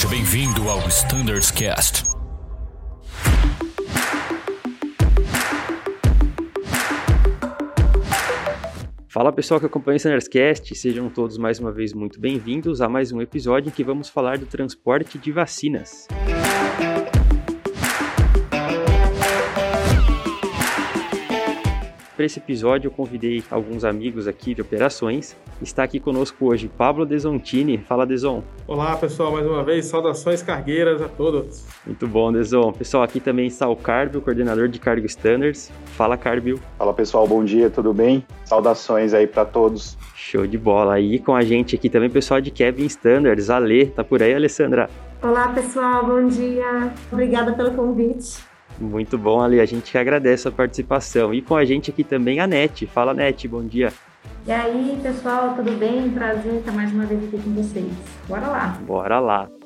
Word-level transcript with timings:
Seja 0.00 0.14
bem-vindo 0.14 0.66
ao 0.66 0.78
Standards 0.88 1.50
Cast. 1.50 2.04
Fala 9.06 9.30
pessoal 9.30 9.60
que 9.60 9.66
acompanha 9.66 9.96
o 9.96 9.98
Standardscast, 9.98 10.74
sejam 10.74 11.10
todos 11.10 11.36
mais 11.36 11.60
uma 11.60 11.70
vez 11.70 11.92
muito 11.92 12.18
bem-vindos 12.18 12.80
a 12.80 12.88
mais 12.88 13.12
um 13.12 13.20
episódio 13.20 13.68
em 13.68 13.72
que 13.72 13.84
vamos 13.84 14.08
falar 14.08 14.38
do 14.38 14.46
transporte 14.46 15.18
de 15.18 15.30
vacinas. 15.30 16.08
Para 22.20 22.26
esse 22.26 22.38
episódio 22.38 22.88
eu 22.88 22.92
convidei 22.92 23.42
alguns 23.50 23.82
amigos 23.82 24.28
aqui 24.28 24.54
de 24.54 24.60
operações. 24.60 25.34
Está 25.62 25.84
aqui 25.84 25.98
conosco 25.98 26.50
hoje 26.50 26.68
Pablo 26.68 27.06
Desontini. 27.06 27.78
Fala 27.78 28.04
Deson. 28.04 28.44
Olá 28.66 28.94
pessoal, 28.94 29.32
mais 29.32 29.46
uma 29.46 29.64
vez, 29.64 29.86
saudações 29.86 30.42
cargueiras 30.42 31.00
a 31.00 31.08
todos. 31.08 31.64
Muito 31.86 32.06
bom, 32.06 32.30
Deson. 32.30 32.72
Pessoal, 32.72 33.04
aqui 33.04 33.20
também 33.20 33.46
está 33.46 33.66
o 33.66 33.74
Carbio, 33.74 34.20
coordenador 34.20 34.68
de 34.68 34.78
Cargo 34.78 35.06
Standards. 35.06 35.72
Fala 35.96 36.18
Carbio. 36.18 36.60
Fala 36.76 36.92
pessoal, 36.92 37.26
bom 37.26 37.42
dia, 37.42 37.70
tudo 37.70 37.94
bem? 37.94 38.22
Saudações 38.44 39.14
aí 39.14 39.26
para 39.26 39.46
todos. 39.46 39.96
Show 40.14 40.46
de 40.46 40.58
bola. 40.58 40.96
aí 40.96 41.20
com 41.20 41.34
a 41.34 41.40
gente 41.40 41.74
aqui 41.74 41.88
também 41.88 42.10
pessoal 42.10 42.38
de 42.38 42.50
Kevin 42.50 42.84
Standards. 42.84 43.48
Ale, 43.48 43.86
tá 43.86 44.04
por 44.04 44.22
aí, 44.22 44.34
Alessandra? 44.34 44.90
Olá 45.22 45.48
pessoal, 45.54 46.04
bom 46.04 46.28
dia. 46.28 46.92
Obrigada 47.10 47.54
pelo 47.54 47.70
convite. 47.70 48.49
Muito 48.80 49.18
bom, 49.18 49.42
Ali. 49.42 49.60
A 49.60 49.66
gente 49.66 49.96
agradece 49.96 50.48
a 50.48 50.50
participação. 50.50 51.34
E 51.34 51.42
com 51.42 51.54
a 51.54 51.64
gente 51.64 51.90
aqui 51.90 52.02
também 52.02 52.40
a 52.40 52.46
Net. 52.46 52.86
Fala, 52.86 53.12
Net, 53.12 53.46
bom 53.46 53.62
dia. 53.62 53.92
E 54.46 54.50
aí, 54.52 54.98
pessoal, 55.02 55.54
tudo 55.54 55.72
bem? 55.78 56.10
Prazer 56.10 56.54
estar 56.54 56.72
mais 56.72 56.92
uma 56.92 57.04
vez 57.04 57.22
aqui 57.24 57.38
com 57.42 57.50
vocês. 57.50 57.92
Bora 58.26 58.46
lá. 58.46 58.78
Bora 58.86 59.20
lá. 59.20 59.59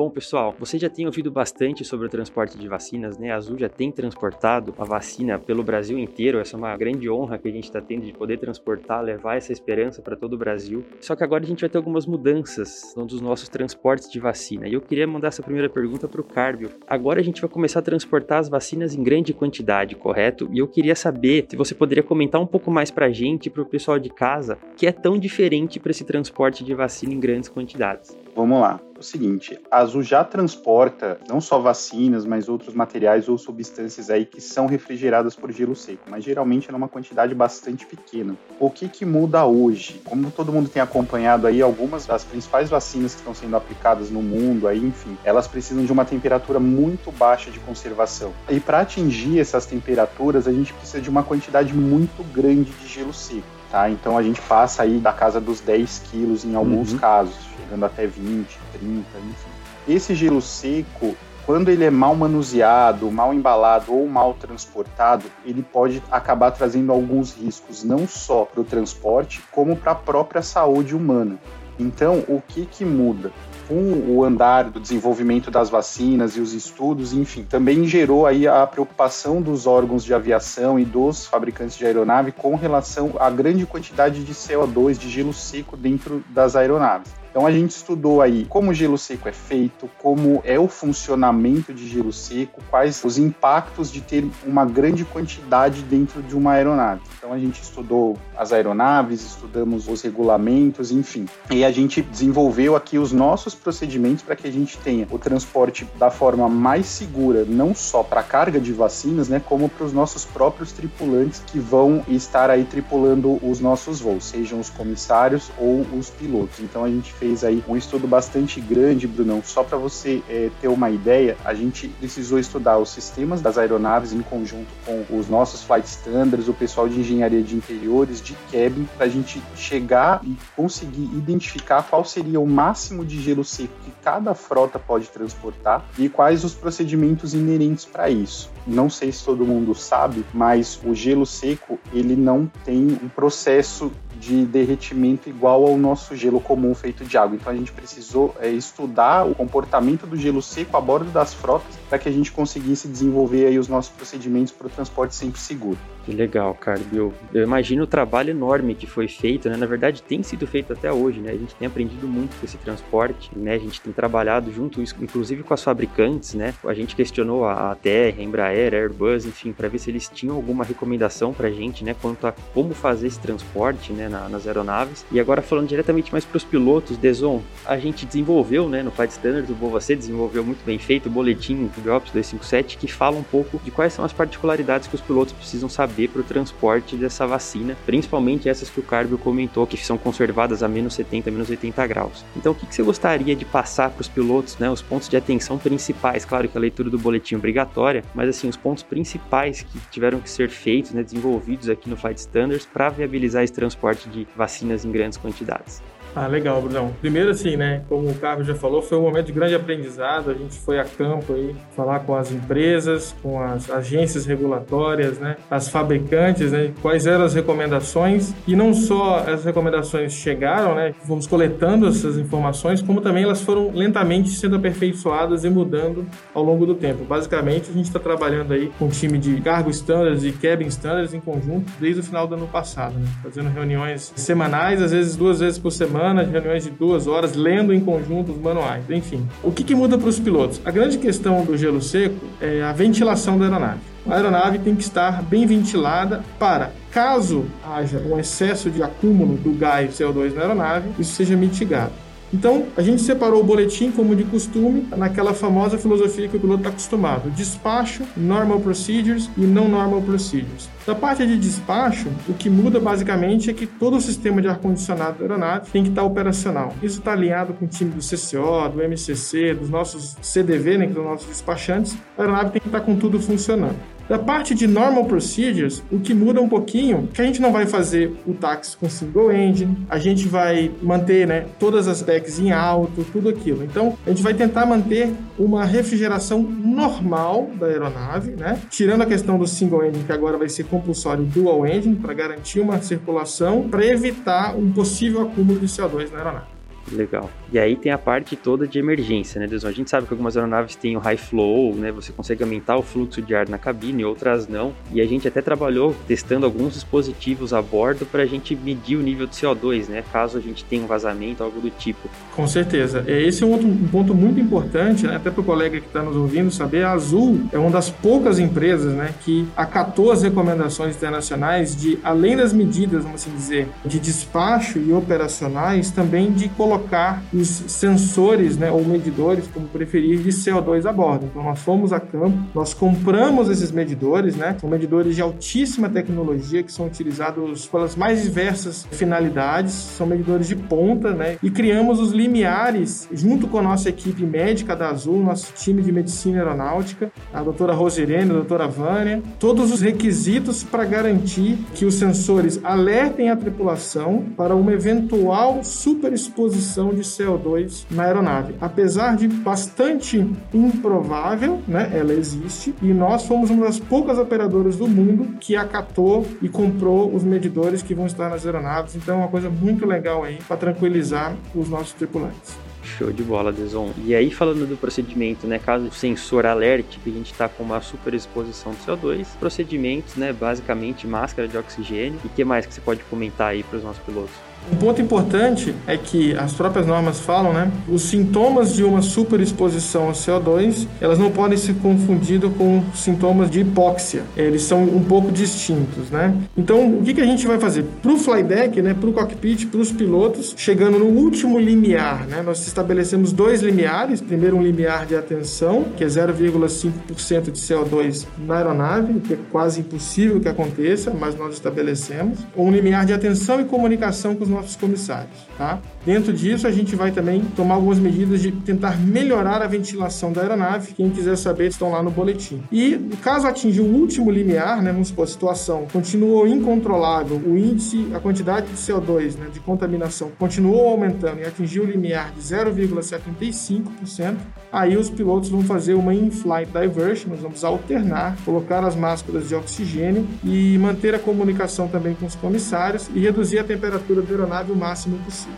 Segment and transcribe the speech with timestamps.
[0.00, 3.32] Bom, pessoal, você já tem ouvido bastante sobre o transporte de vacinas, né?
[3.32, 6.38] A Azul já tem transportado a vacina pelo Brasil inteiro.
[6.38, 9.52] Essa é uma grande honra que a gente está tendo de poder transportar, levar essa
[9.52, 10.82] esperança para todo o Brasil.
[11.02, 14.66] Só que agora a gente vai ter algumas mudanças nos nossos transportes de vacina.
[14.66, 16.70] E eu queria mandar essa primeira pergunta para o Carbio.
[16.88, 20.48] Agora a gente vai começar a transportar as vacinas em grande quantidade, correto?
[20.50, 23.60] E eu queria saber se você poderia comentar um pouco mais para a gente para
[23.60, 27.50] o pessoal de casa, que é tão diferente para esse transporte de vacina em grandes
[27.50, 28.16] quantidades.
[28.34, 28.80] Vamos lá.
[29.00, 34.26] O seguinte, a Azul já transporta não só vacinas, mas outros materiais ou substâncias aí
[34.26, 38.36] que são refrigeradas por gelo seco, mas geralmente é numa quantidade bastante pequena.
[38.58, 40.02] O que que muda hoje?
[40.04, 44.20] Como todo mundo tem acompanhado aí, algumas das principais vacinas que estão sendo aplicadas no
[44.20, 48.34] mundo aí, enfim, elas precisam de uma temperatura muito baixa de conservação.
[48.50, 53.14] E para atingir essas temperaturas, a gente precisa de uma quantidade muito grande de gelo
[53.14, 53.59] seco.
[53.70, 53.88] Tá?
[53.88, 56.98] Então a gente passa aí da casa dos 10 quilos em alguns uhum.
[56.98, 59.50] casos, chegando até 20, 30, enfim.
[59.86, 61.14] Esse gelo seco,
[61.46, 67.32] quando ele é mal manuseado, mal embalado ou mal transportado, ele pode acabar trazendo alguns
[67.34, 71.38] riscos, não só para o transporte, como para a própria saúde humana.
[71.78, 73.32] Então, o que, que muda?
[73.70, 78.66] Com o andar do desenvolvimento das vacinas e os estudos, enfim, também gerou aí a
[78.66, 84.24] preocupação dos órgãos de aviação e dos fabricantes de aeronave com relação à grande quantidade
[84.24, 87.19] de CO2, de gelo seco dentro das aeronaves.
[87.30, 91.72] Então a gente estudou aí como o gelo seco é feito, como é o funcionamento
[91.72, 97.02] de gelo seco, quais os impactos de ter uma grande quantidade dentro de uma aeronave.
[97.16, 101.26] Então a gente estudou as aeronaves, estudamos os regulamentos, enfim.
[101.50, 105.86] E a gente desenvolveu aqui os nossos procedimentos para que a gente tenha o transporte
[105.98, 110.24] da forma mais segura, não só para carga de vacinas, né, como para os nossos
[110.24, 116.10] próprios tripulantes que vão estar aí tripulando os nossos voos, sejam os comissários ou os
[116.10, 116.58] pilotos.
[116.60, 119.42] Então a gente fez aí um estudo bastante grande, Brunão.
[119.44, 124.14] Só para você é, ter uma ideia, a gente precisou estudar os sistemas das aeronaves
[124.14, 128.88] em conjunto com os nossos flight standards, o pessoal de engenharia de interiores, de cabin,
[128.96, 133.92] para a gente chegar e conseguir identificar qual seria o máximo de gelo seco que
[134.02, 138.50] cada frota pode transportar e quais os procedimentos inerentes para isso.
[138.66, 143.92] Não sei se todo mundo sabe, mas o gelo seco ele não tem um processo
[144.20, 147.34] de derretimento igual ao nosso gelo comum feito de água.
[147.34, 151.74] Então a gente precisou é, estudar o comportamento do gelo seco a bordo das frotas
[151.88, 155.78] para que a gente conseguisse desenvolver aí os nossos procedimentos para o transporte sempre seguro.
[156.10, 156.80] Que legal, cara.
[156.92, 159.56] Eu, imagino o trabalho enorme que foi feito, né?
[159.56, 161.30] Na verdade, tem sido feito até hoje, né?
[161.30, 163.54] A gente tem aprendido muito com esse transporte, né?
[163.54, 166.52] A gente tem trabalhado junto, inclusive com as fabricantes, né?
[166.64, 170.08] A gente questionou a, a TR, a Embraer, a Airbus, enfim, para ver se eles
[170.12, 171.94] tinham alguma recomendação para a gente, né?
[172.02, 174.08] Quanto a como fazer esse transporte, né?
[174.08, 175.06] Na, nas aeronaves.
[175.12, 178.82] E agora falando diretamente mais para os pilotos, Deson, a gente desenvolveu, né?
[178.82, 182.88] No Flight Standards, o você desenvolveu muito bem feito o boletim do Ops 257 que
[182.88, 186.24] fala um pouco de quais são as particularidades que os pilotos precisam saber para o
[186.24, 191.30] transporte dessa vacina, principalmente essas que o Carbio comentou, que são conservadas a menos 70,
[191.30, 192.24] menos 80 graus.
[192.36, 195.16] Então, o que, que você gostaria de passar para os pilotos, né, os pontos de
[195.16, 196.24] atenção principais?
[196.24, 200.20] Claro que a leitura do boletim é obrigatória, mas assim, os pontos principais que tiveram
[200.20, 204.84] que ser feitos, né, desenvolvidos aqui no Flight Standards para viabilizar esse transporte de vacinas
[204.84, 205.82] em grandes quantidades.
[206.14, 206.92] Ah, legal, Brunão.
[207.00, 210.30] Primeiro, assim, né, como o Carlos já falou, foi um momento de grande aprendizado.
[210.30, 215.36] A gente foi a campo aí falar com as empresas, com as agências regulatórias, né,
[215.48, 218.34] as fabricantes, né, quais eram as recomendações.
[218.46, 223.70] E não só as recomendações chegaram, né, fomos coletando essas informações, como também elas foram
[223.72, 226.04] lentamente sendo aperfeiçoadas e mudando
[226.34, 227.04] ao longo do tempo.
[227.04, 231.14] Basicamente, a gente está trabalhando aí com um time de cargo standards e cabin standards
[231.14, 235.38] em conjunto desde o final do ano passado, né, fazendo reuniões semanais, às vezes duas
[235.38, 239.26] vezes por semana semana, reuniões de duas horas, lendo em conjunto os manuais, enfim.
[239.42, 240.58] O que, que muda para os pilotos?
[240.64, 243.80] A grande questão do gelo seco é a ventilação da aeronave.
[244.08, 249.52] A aeronave tem que estar bem ventilada para, caso haja um excesso de acúmulo do
[249.52, 251.92] gás CO2 na aeronave, isso seja mitigado.
[252.32, 256.60] Então, a gente separou o boletim como de costume, naquela famosa filosofia que o piloto
[256.60, 260.68] está acostumado: despacho, normal procedures e não normal procedures.
[260.86, 265.18] Da parte de despacho, o que muda basicamente é que todo o sistema de ar-condicionado
[265.18, 266.74] da aeronave tem que estar tá operacional.
[266.82, 270.94] Isso está alinhado com o time do CCO, do MCC, dos nossos CDV, né, que
[270.94, 271.96] são nossos despachantes.
[272.16, 273.76] A aeronave tem que estar tá com tudo funcionando.
[274.10, 277.64] Da parte de normal procedures, o que muda um pouquinho, que a gente não vai
[277.64, 282.50] fazer o táxi com single engine, a gente vai manter, né, todas as decks em
[282.50, 283.62] alto, tudo aquilo.
[283.62, 289.38] Então, a gente vai tentar manter uma refrigeração normal da aeronave, né, tirando a questão
[289.38, 293.86] do single engine, que agora vai ser compulsório dual engine para garantir uma circulação, para
[293.86, 296.59] evitar um possível acúmulo de CO2 na aeronave.
[296.92, 297.30] Legal.
[297.52, 299.64] E aí tem a parte toda de emergência, né, Deus?
[299.64, 301.92] A gente sabe que algumas aeronaves têm o high flow, né?
[301.92, 304.72] Você consegue aumentar o fluxo de ar na cabine, outras não.
[304.92, 309.02] E a gente até trabalhou testando alguns dispositivos a bordo para a gente medir o
[309.02, 310.02] nível de CO2, né?
[310.12, 312.08] Caso a gente tenha um vazamento, algo do tipo.
[312.34, 313.04] Com certeza.
[313.06, 315.16] Esse é um, outro, ponto muito importante, né?
[315.16, 316.84] até para o colega que está nos ouvindo saber.
[316.84, 322.36] A Azul é uma das poucas empresas, né, que acatou as recomendações internacionais de, além
[322.36, 328.56] das medidas, vamos assim dizer, de despacho e operacionais, também de colocar colocar os sensores,
[328.56, 331.26] né, ou medidores, como preferir, de CO2 a bordo.
[331.26, 336.62] Então, nós fomos a campo, nós compramos esses medidores, né, são medidores de altíssima tecnologia
[336.62, 342.12] que são utilizados pelas mais diversas finalidades, são medidores de ponta, né, e criamos os
[342.12, 347.42] limiares junto com a nossa equipe médica da Azul, nosso time de medicina aeronáutica, a
[347.42, 353.36] doutora Rosirene, a doutora Vânia, todos os requisitos para garantir que os sensores alertem a
[353.36, 358.54] tripulação para uma eventual superexposição emissão de CO2 na aeronave.
[358.60, 360.18] Apesar de bastante
[360.52, 366.26] improvável, né, ela existe e nós fomos uma das poucas operadoras do mundo que acatou
[366.42, 368.94] e comprou os medidores que vão estar nas aeronaves.
[368.94, 372.54] Então é uma coisa muito legal aí para tranquilizar os nossos tripulantes.
[372.82, 373.90] Show de bola, Deson.
[374.04, 375.58] E aí, falando do procedimento, né?
[375.58, 380.32] Caso o sensor alerte que a gente está com uma superexposição de CO2, procedimentos, né?
[380.32, 382.18] Basicamente, máscara de oxigênio.
[382.24, 384.49] E que mais que você pode comentar aí para os nossos pilotos?
[384.72, 387.70] Um ponto importante é que as próprias normas falam, né?
[387.88, 393.60] Os sintomas de uma superexposição ao CO2, elas não podem ser confundidas com sintomas de
[393.60, 394.22] hipóxia.
[394.36, 396.34] Eles são um pouco distintos, né?
[396.56, 397.84] Então, o que, que a gente vai fazer?
[398.00, 398.94] Para o flydeck, né?
[398.94, 402.42] Para o cockpit, para os pilotos, chegando no último limiar, né?
[402.42, 404.20] Nós estabelecemos dois limiares.
[404.20, 409.80] Primeiro, um limiar de atenção, que é 0,5% de CO2 na aeronave, que é quase
[409.80, 412.38] impossível que aconteça, mas nós estabelecemos.
[412.56, 415.48] Um limiar de atenção e comunicação com os nossos comissários.
[415.56, 415.80] Tá?
[416.04, 420.42] Dentro disso, a gente vai também tomar algumas medidas de tentar melhorar a ventilação da
[420.42, 420.94] aeronave.
[420.94, 422.62] Quem quiser saber, estão lá no boletim.
[422.72, 428.08] E caso atingir o último limiar, né, vamos supor, a situação continuou incontrolável, o índice,
[428.14, 434.36] a quantidade de CO2, né, de contaminação, continuou aumentando e atingiu o limiar de 0,75%,
[434.72, 439.54] aí os pilotos vão fazer uma in-flight diversion, nós vamos alternar, colocar as máscaras de
[439.54, 444.72] oxigênio e manter a comunicação também com os comissários e reduzir a temperatura da aeronave
[444.72, 445.54] o máximo possível.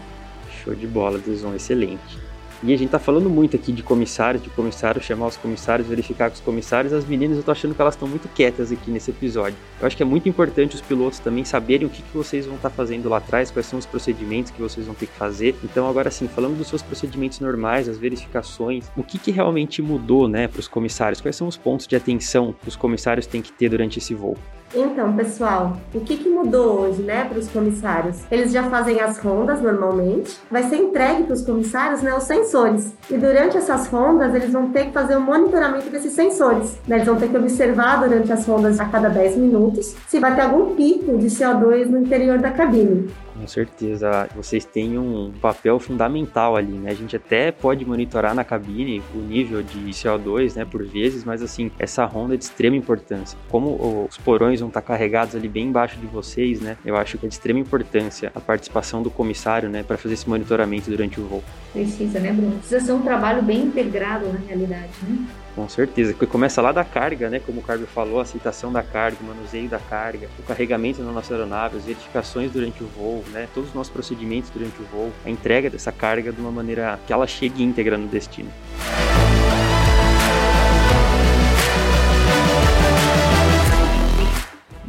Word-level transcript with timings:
Show 0.63 0.75
de 0.75 0.87
bola, 0.87 1.19
Deson, 1.19 1.55
excelente. 1.55 2.33
E 2.65 2.73
a 2.73 2.79
gente 2.79 2.91
tá 2.91 2.99
falando 3.01 3.29
muito 3.29 3.57
aqui 3.57 3.73
de 3.73 3.83
comissários, 3.83 4.41
de 4.41 4.49
comissários, 4.49 5.05
chamar 5.05 5.27
os 5.27 5.37
comissários, 5.37 5.89
verificar 5.89 6.31
com 6.31 6.37
os 6.37 6.41
comissários. 6.41 6.93
As 6.93 7.05
meninas, 7.05 7.37
eu 7.37 7.43
tô 7.43 7.51
achando 7.51 7.75
que 7.75 7.81
elas 7.81 7.95
estão 7.95 8.07
muito 8.07 8.29
quietas 8.29 8.71
aqui 8.71 8.89
nesse 8.89 9.11
episódio. 9.11 9.59
Eu 9.81 9.87
acho 9.87 9.97
que 9.97 10.03
é 10.05 10.07
muito 10.07 10.29
importante 10.29 10.77
os 10.77 10.81
pilotos 10.81 11.19
também 11.19 11.45
saberem 11.45 11.89
o 11.89 11.91
que, 11.91 12.03
que 12.03 12.17
vocês 12.17 12.47
vão 12.47 12.55
estar 12.55 12.71
tá 12.71 12.77
fazendo 12.77 13.09
lá 13.09 13.17
atrás, 13.17 13.51
quais 13.51 13.67
são 13.67 13.81
os 13.81 13.87
procedimentos 13.87 14.53
que 14.53 14.63
vocês 14.63 14.87
vão 14.87 14.95
ter 14.95 15.07
que 15.07 15.15
fazer. 15.15 15.57
Então, 15.65 15.89
agora 15.89 16.09
sim, 16.09 16.29
falando 16.29 16.57
dos 16.57 16.69
seus 16.69 16.83
procedimentos 16.83 17.41
normais, 17.41 17.89
as 17.89 17.99
verificações, 17.99 18.89
o 18.97 19.03
que, 19.03 19.19
que 19.19 19.33
realmente 19.33 19.83
mudou, 19.83 20.29
né, 20.29 20.47
para 20.47 20.61
os 20.61 20.69
comissários? 20.69 21.21
Quais 21.21 21.35
são 21.35 21.49
os 21.49 21.57
pontos 21.57 21.89
de 21.89 21.97
atenção 21.97 22.55
que 22.63 22.69
os 22.69 22.77
comissários 22.77 23.27
têm 23.27 23.43
que 23.43 23.51
ter 23.51 23.71
durante 23.71 23.99
esse 23.99 24.15
voo? 24.15 24.39
Então, 24.75 25.15
pessoal, 25.15 25.77
o 25.95 26.01
que, 26.01 26.17
que 26.17 26.29
mudou 26.29 26.81
hoje, 26.81 27.03
né, 27.03 27.25
para 27.25 27.39
os 27.39 27.49
comissários? 27.49 28.21
Eles 28.31 28.53
já 28.53 28.63
fazem 28.65 29.01
as 29.01 29.19
rondas 29.19 29.61
normalmente, 29.61 30.39
vai 30.51 30.63
ser 30.63 30.77
entregue 30.77 31.25
para 31.25 31.35
os 31.35 31.43
comissários, 31.45 32.01
né, 32.01 32.15
os 32.15 32.25
sensores. 32.25 32.95
E 33.11 33.19
durante 33.19 33.59
essas 33.59 33.87
rondas, 33.89 34.35
eles 34.35 34.51
vão 34.53 34.71
ter 34.71 34.87
que 34.87 34.93
fazer 34.93 35.17
o 35.17 35.19
um 35.19 35.23
monitoramento 35.23 35.91
desses 35.91 36.13
sensores. 36.13 36.79
Né? 36.89 36.97
Eles 36.97 37.07
vão 37.07 37.17
ter 37.17 37.29
que 37.29 37.37
observar 37.37 38.01
durante 38.01 38.33
as 38.33 38.47
rondas 38.47 38.81
a 38.81 38.87
cada 38.87 39.09
10 39.09 39.37
minutos 39.37 39.95
se 40.09 40.19
vai 40.19 40.35
ter 40.35 40.43
algum 40.43 40.75
pico 40.75 41.19
de 41.19 41.27
CO2 41.27 41.87
no 41.87 41.99
interior 41.99 42.39
da 42.39 42.51
cabine. 42.51 43.11
Com 43.35 43.47
certeza, 43.47 44.29
vocês 44.37 44.65
têm 44.65 44.99
um 44.99 45.33
papel 45.41 45.79
fundamental 45.81 46.55
ali, 46.55 46.73
né? 46.73 46.91
A 46.91 46.95
gente 46.95 47.17
até 47.17 47.51
pode 47.51 47.85
monitorar 47.85 48.35
na 48.35 48.45
cabine 48.45 49.03
o 49.15 49.19
nível 49.19 49.63
de 49.63 49.79
CO2, 49.91 50.55
né, 50.55 50.65
por 50.65 50.85
vezes, 50.85 51.25
mas 51.25 51.43
assim, 51.43 51.71
essa 51.79 52.05
ronda 52.05 52.35
é 52.35 52.37
de 52.37 52.45
extrema 52.45 52.77
importância. 52.77 53.39
Como 53.49 54.07
os 54.09 54.19
porões 54.19 54.61
vão 54.61 54.69
estar 54.69 54.83
carregados 54.83 55.35
ali 55.35 55.49
bem 55.49 55.69
embaixo 55.69 55.99
de 55.99 56.07
vocês, 56.07 56.61
né? 56.61 56.77
Eu 56.85 56.97
acho 56.97 57.17
que 57.17 57.25
é 57.25 57.29
de 57.29 57.35
extrema 57.35 57.59
importância 57.59 58.31
a 58.35 58.41
participação 58.41 59.03
do 59.03 59.11
comissário, 59.11 59.69
né, 59.69 59.83
para 59.83 59.97
fazer 59.97 60.15
esse 60.15 60.29
monitoramento 60.29 60.91
durante 60.91 61.19
o 61.19 61.25
voo. 61.25 61.43
Precisa, 61.73 62.21
né, 62.21 62.33
Bruno? 62.33 62.59
Precisa 62.59 62.81
ser 62.81 62.93
um 62.93 63.03
trabalho 63.03 63.43
bem 63.43 63.63
integrado 63.63 64.27
na 64.31 64.39
realidade, 64.41 64.93
né? 65.09 65.27
Com 65.55 65.69
certeza, 65.69 66.13
porque 66.13 66.27
começa 66.27 66.63
lá 66.63 66.73
da 66.73 66.85
carga, 66.85 67.29
né? 67.29 67.39
Como 67.39 67.61
o 67.61 67.63
Carlos 67.63 67.89
falou, 67.91 68.21
a 68.21 68.23
aceitação 68.23 68.73
da 68.73 68.83
carga, 68.83 69.19
o 69.21 69.25
manuseio 69.25 69.69
da 69.69 69.79
carga, 69.79 70.29
o 70.39 70.43
carregamento 70.43 71.03
na 71.03 71.13
nossa 71.13 71.35
aeronave, 71.35 71.77
as 71.77 71.85
verificações 71.85 72.51
durante 72.51 72.83
o 72.83 72.87
voo, 72.87 73.23
né? 73.33 73.49
Todos 73.53 73.69
os 73.69 73.75
nossos 73.75 73.93
procedimentos 73.93 74.49
durante 74.51 74.81
o 74.81 74.85
voo, 74.85 75.13
a 75.25 75.29
entrega 75.29 75.69
dessa 75.69 75.93
carga 75.93 76.33
de 76.33 76.41
uma 76.41 76.51
maneira 76.51 76.99
que 77.07 77.13
ela 77.13 77.27
chegue 77.27 77.63
íntegra 77.63 77.99
no 77.99 78.09
destino. 78.09 78.51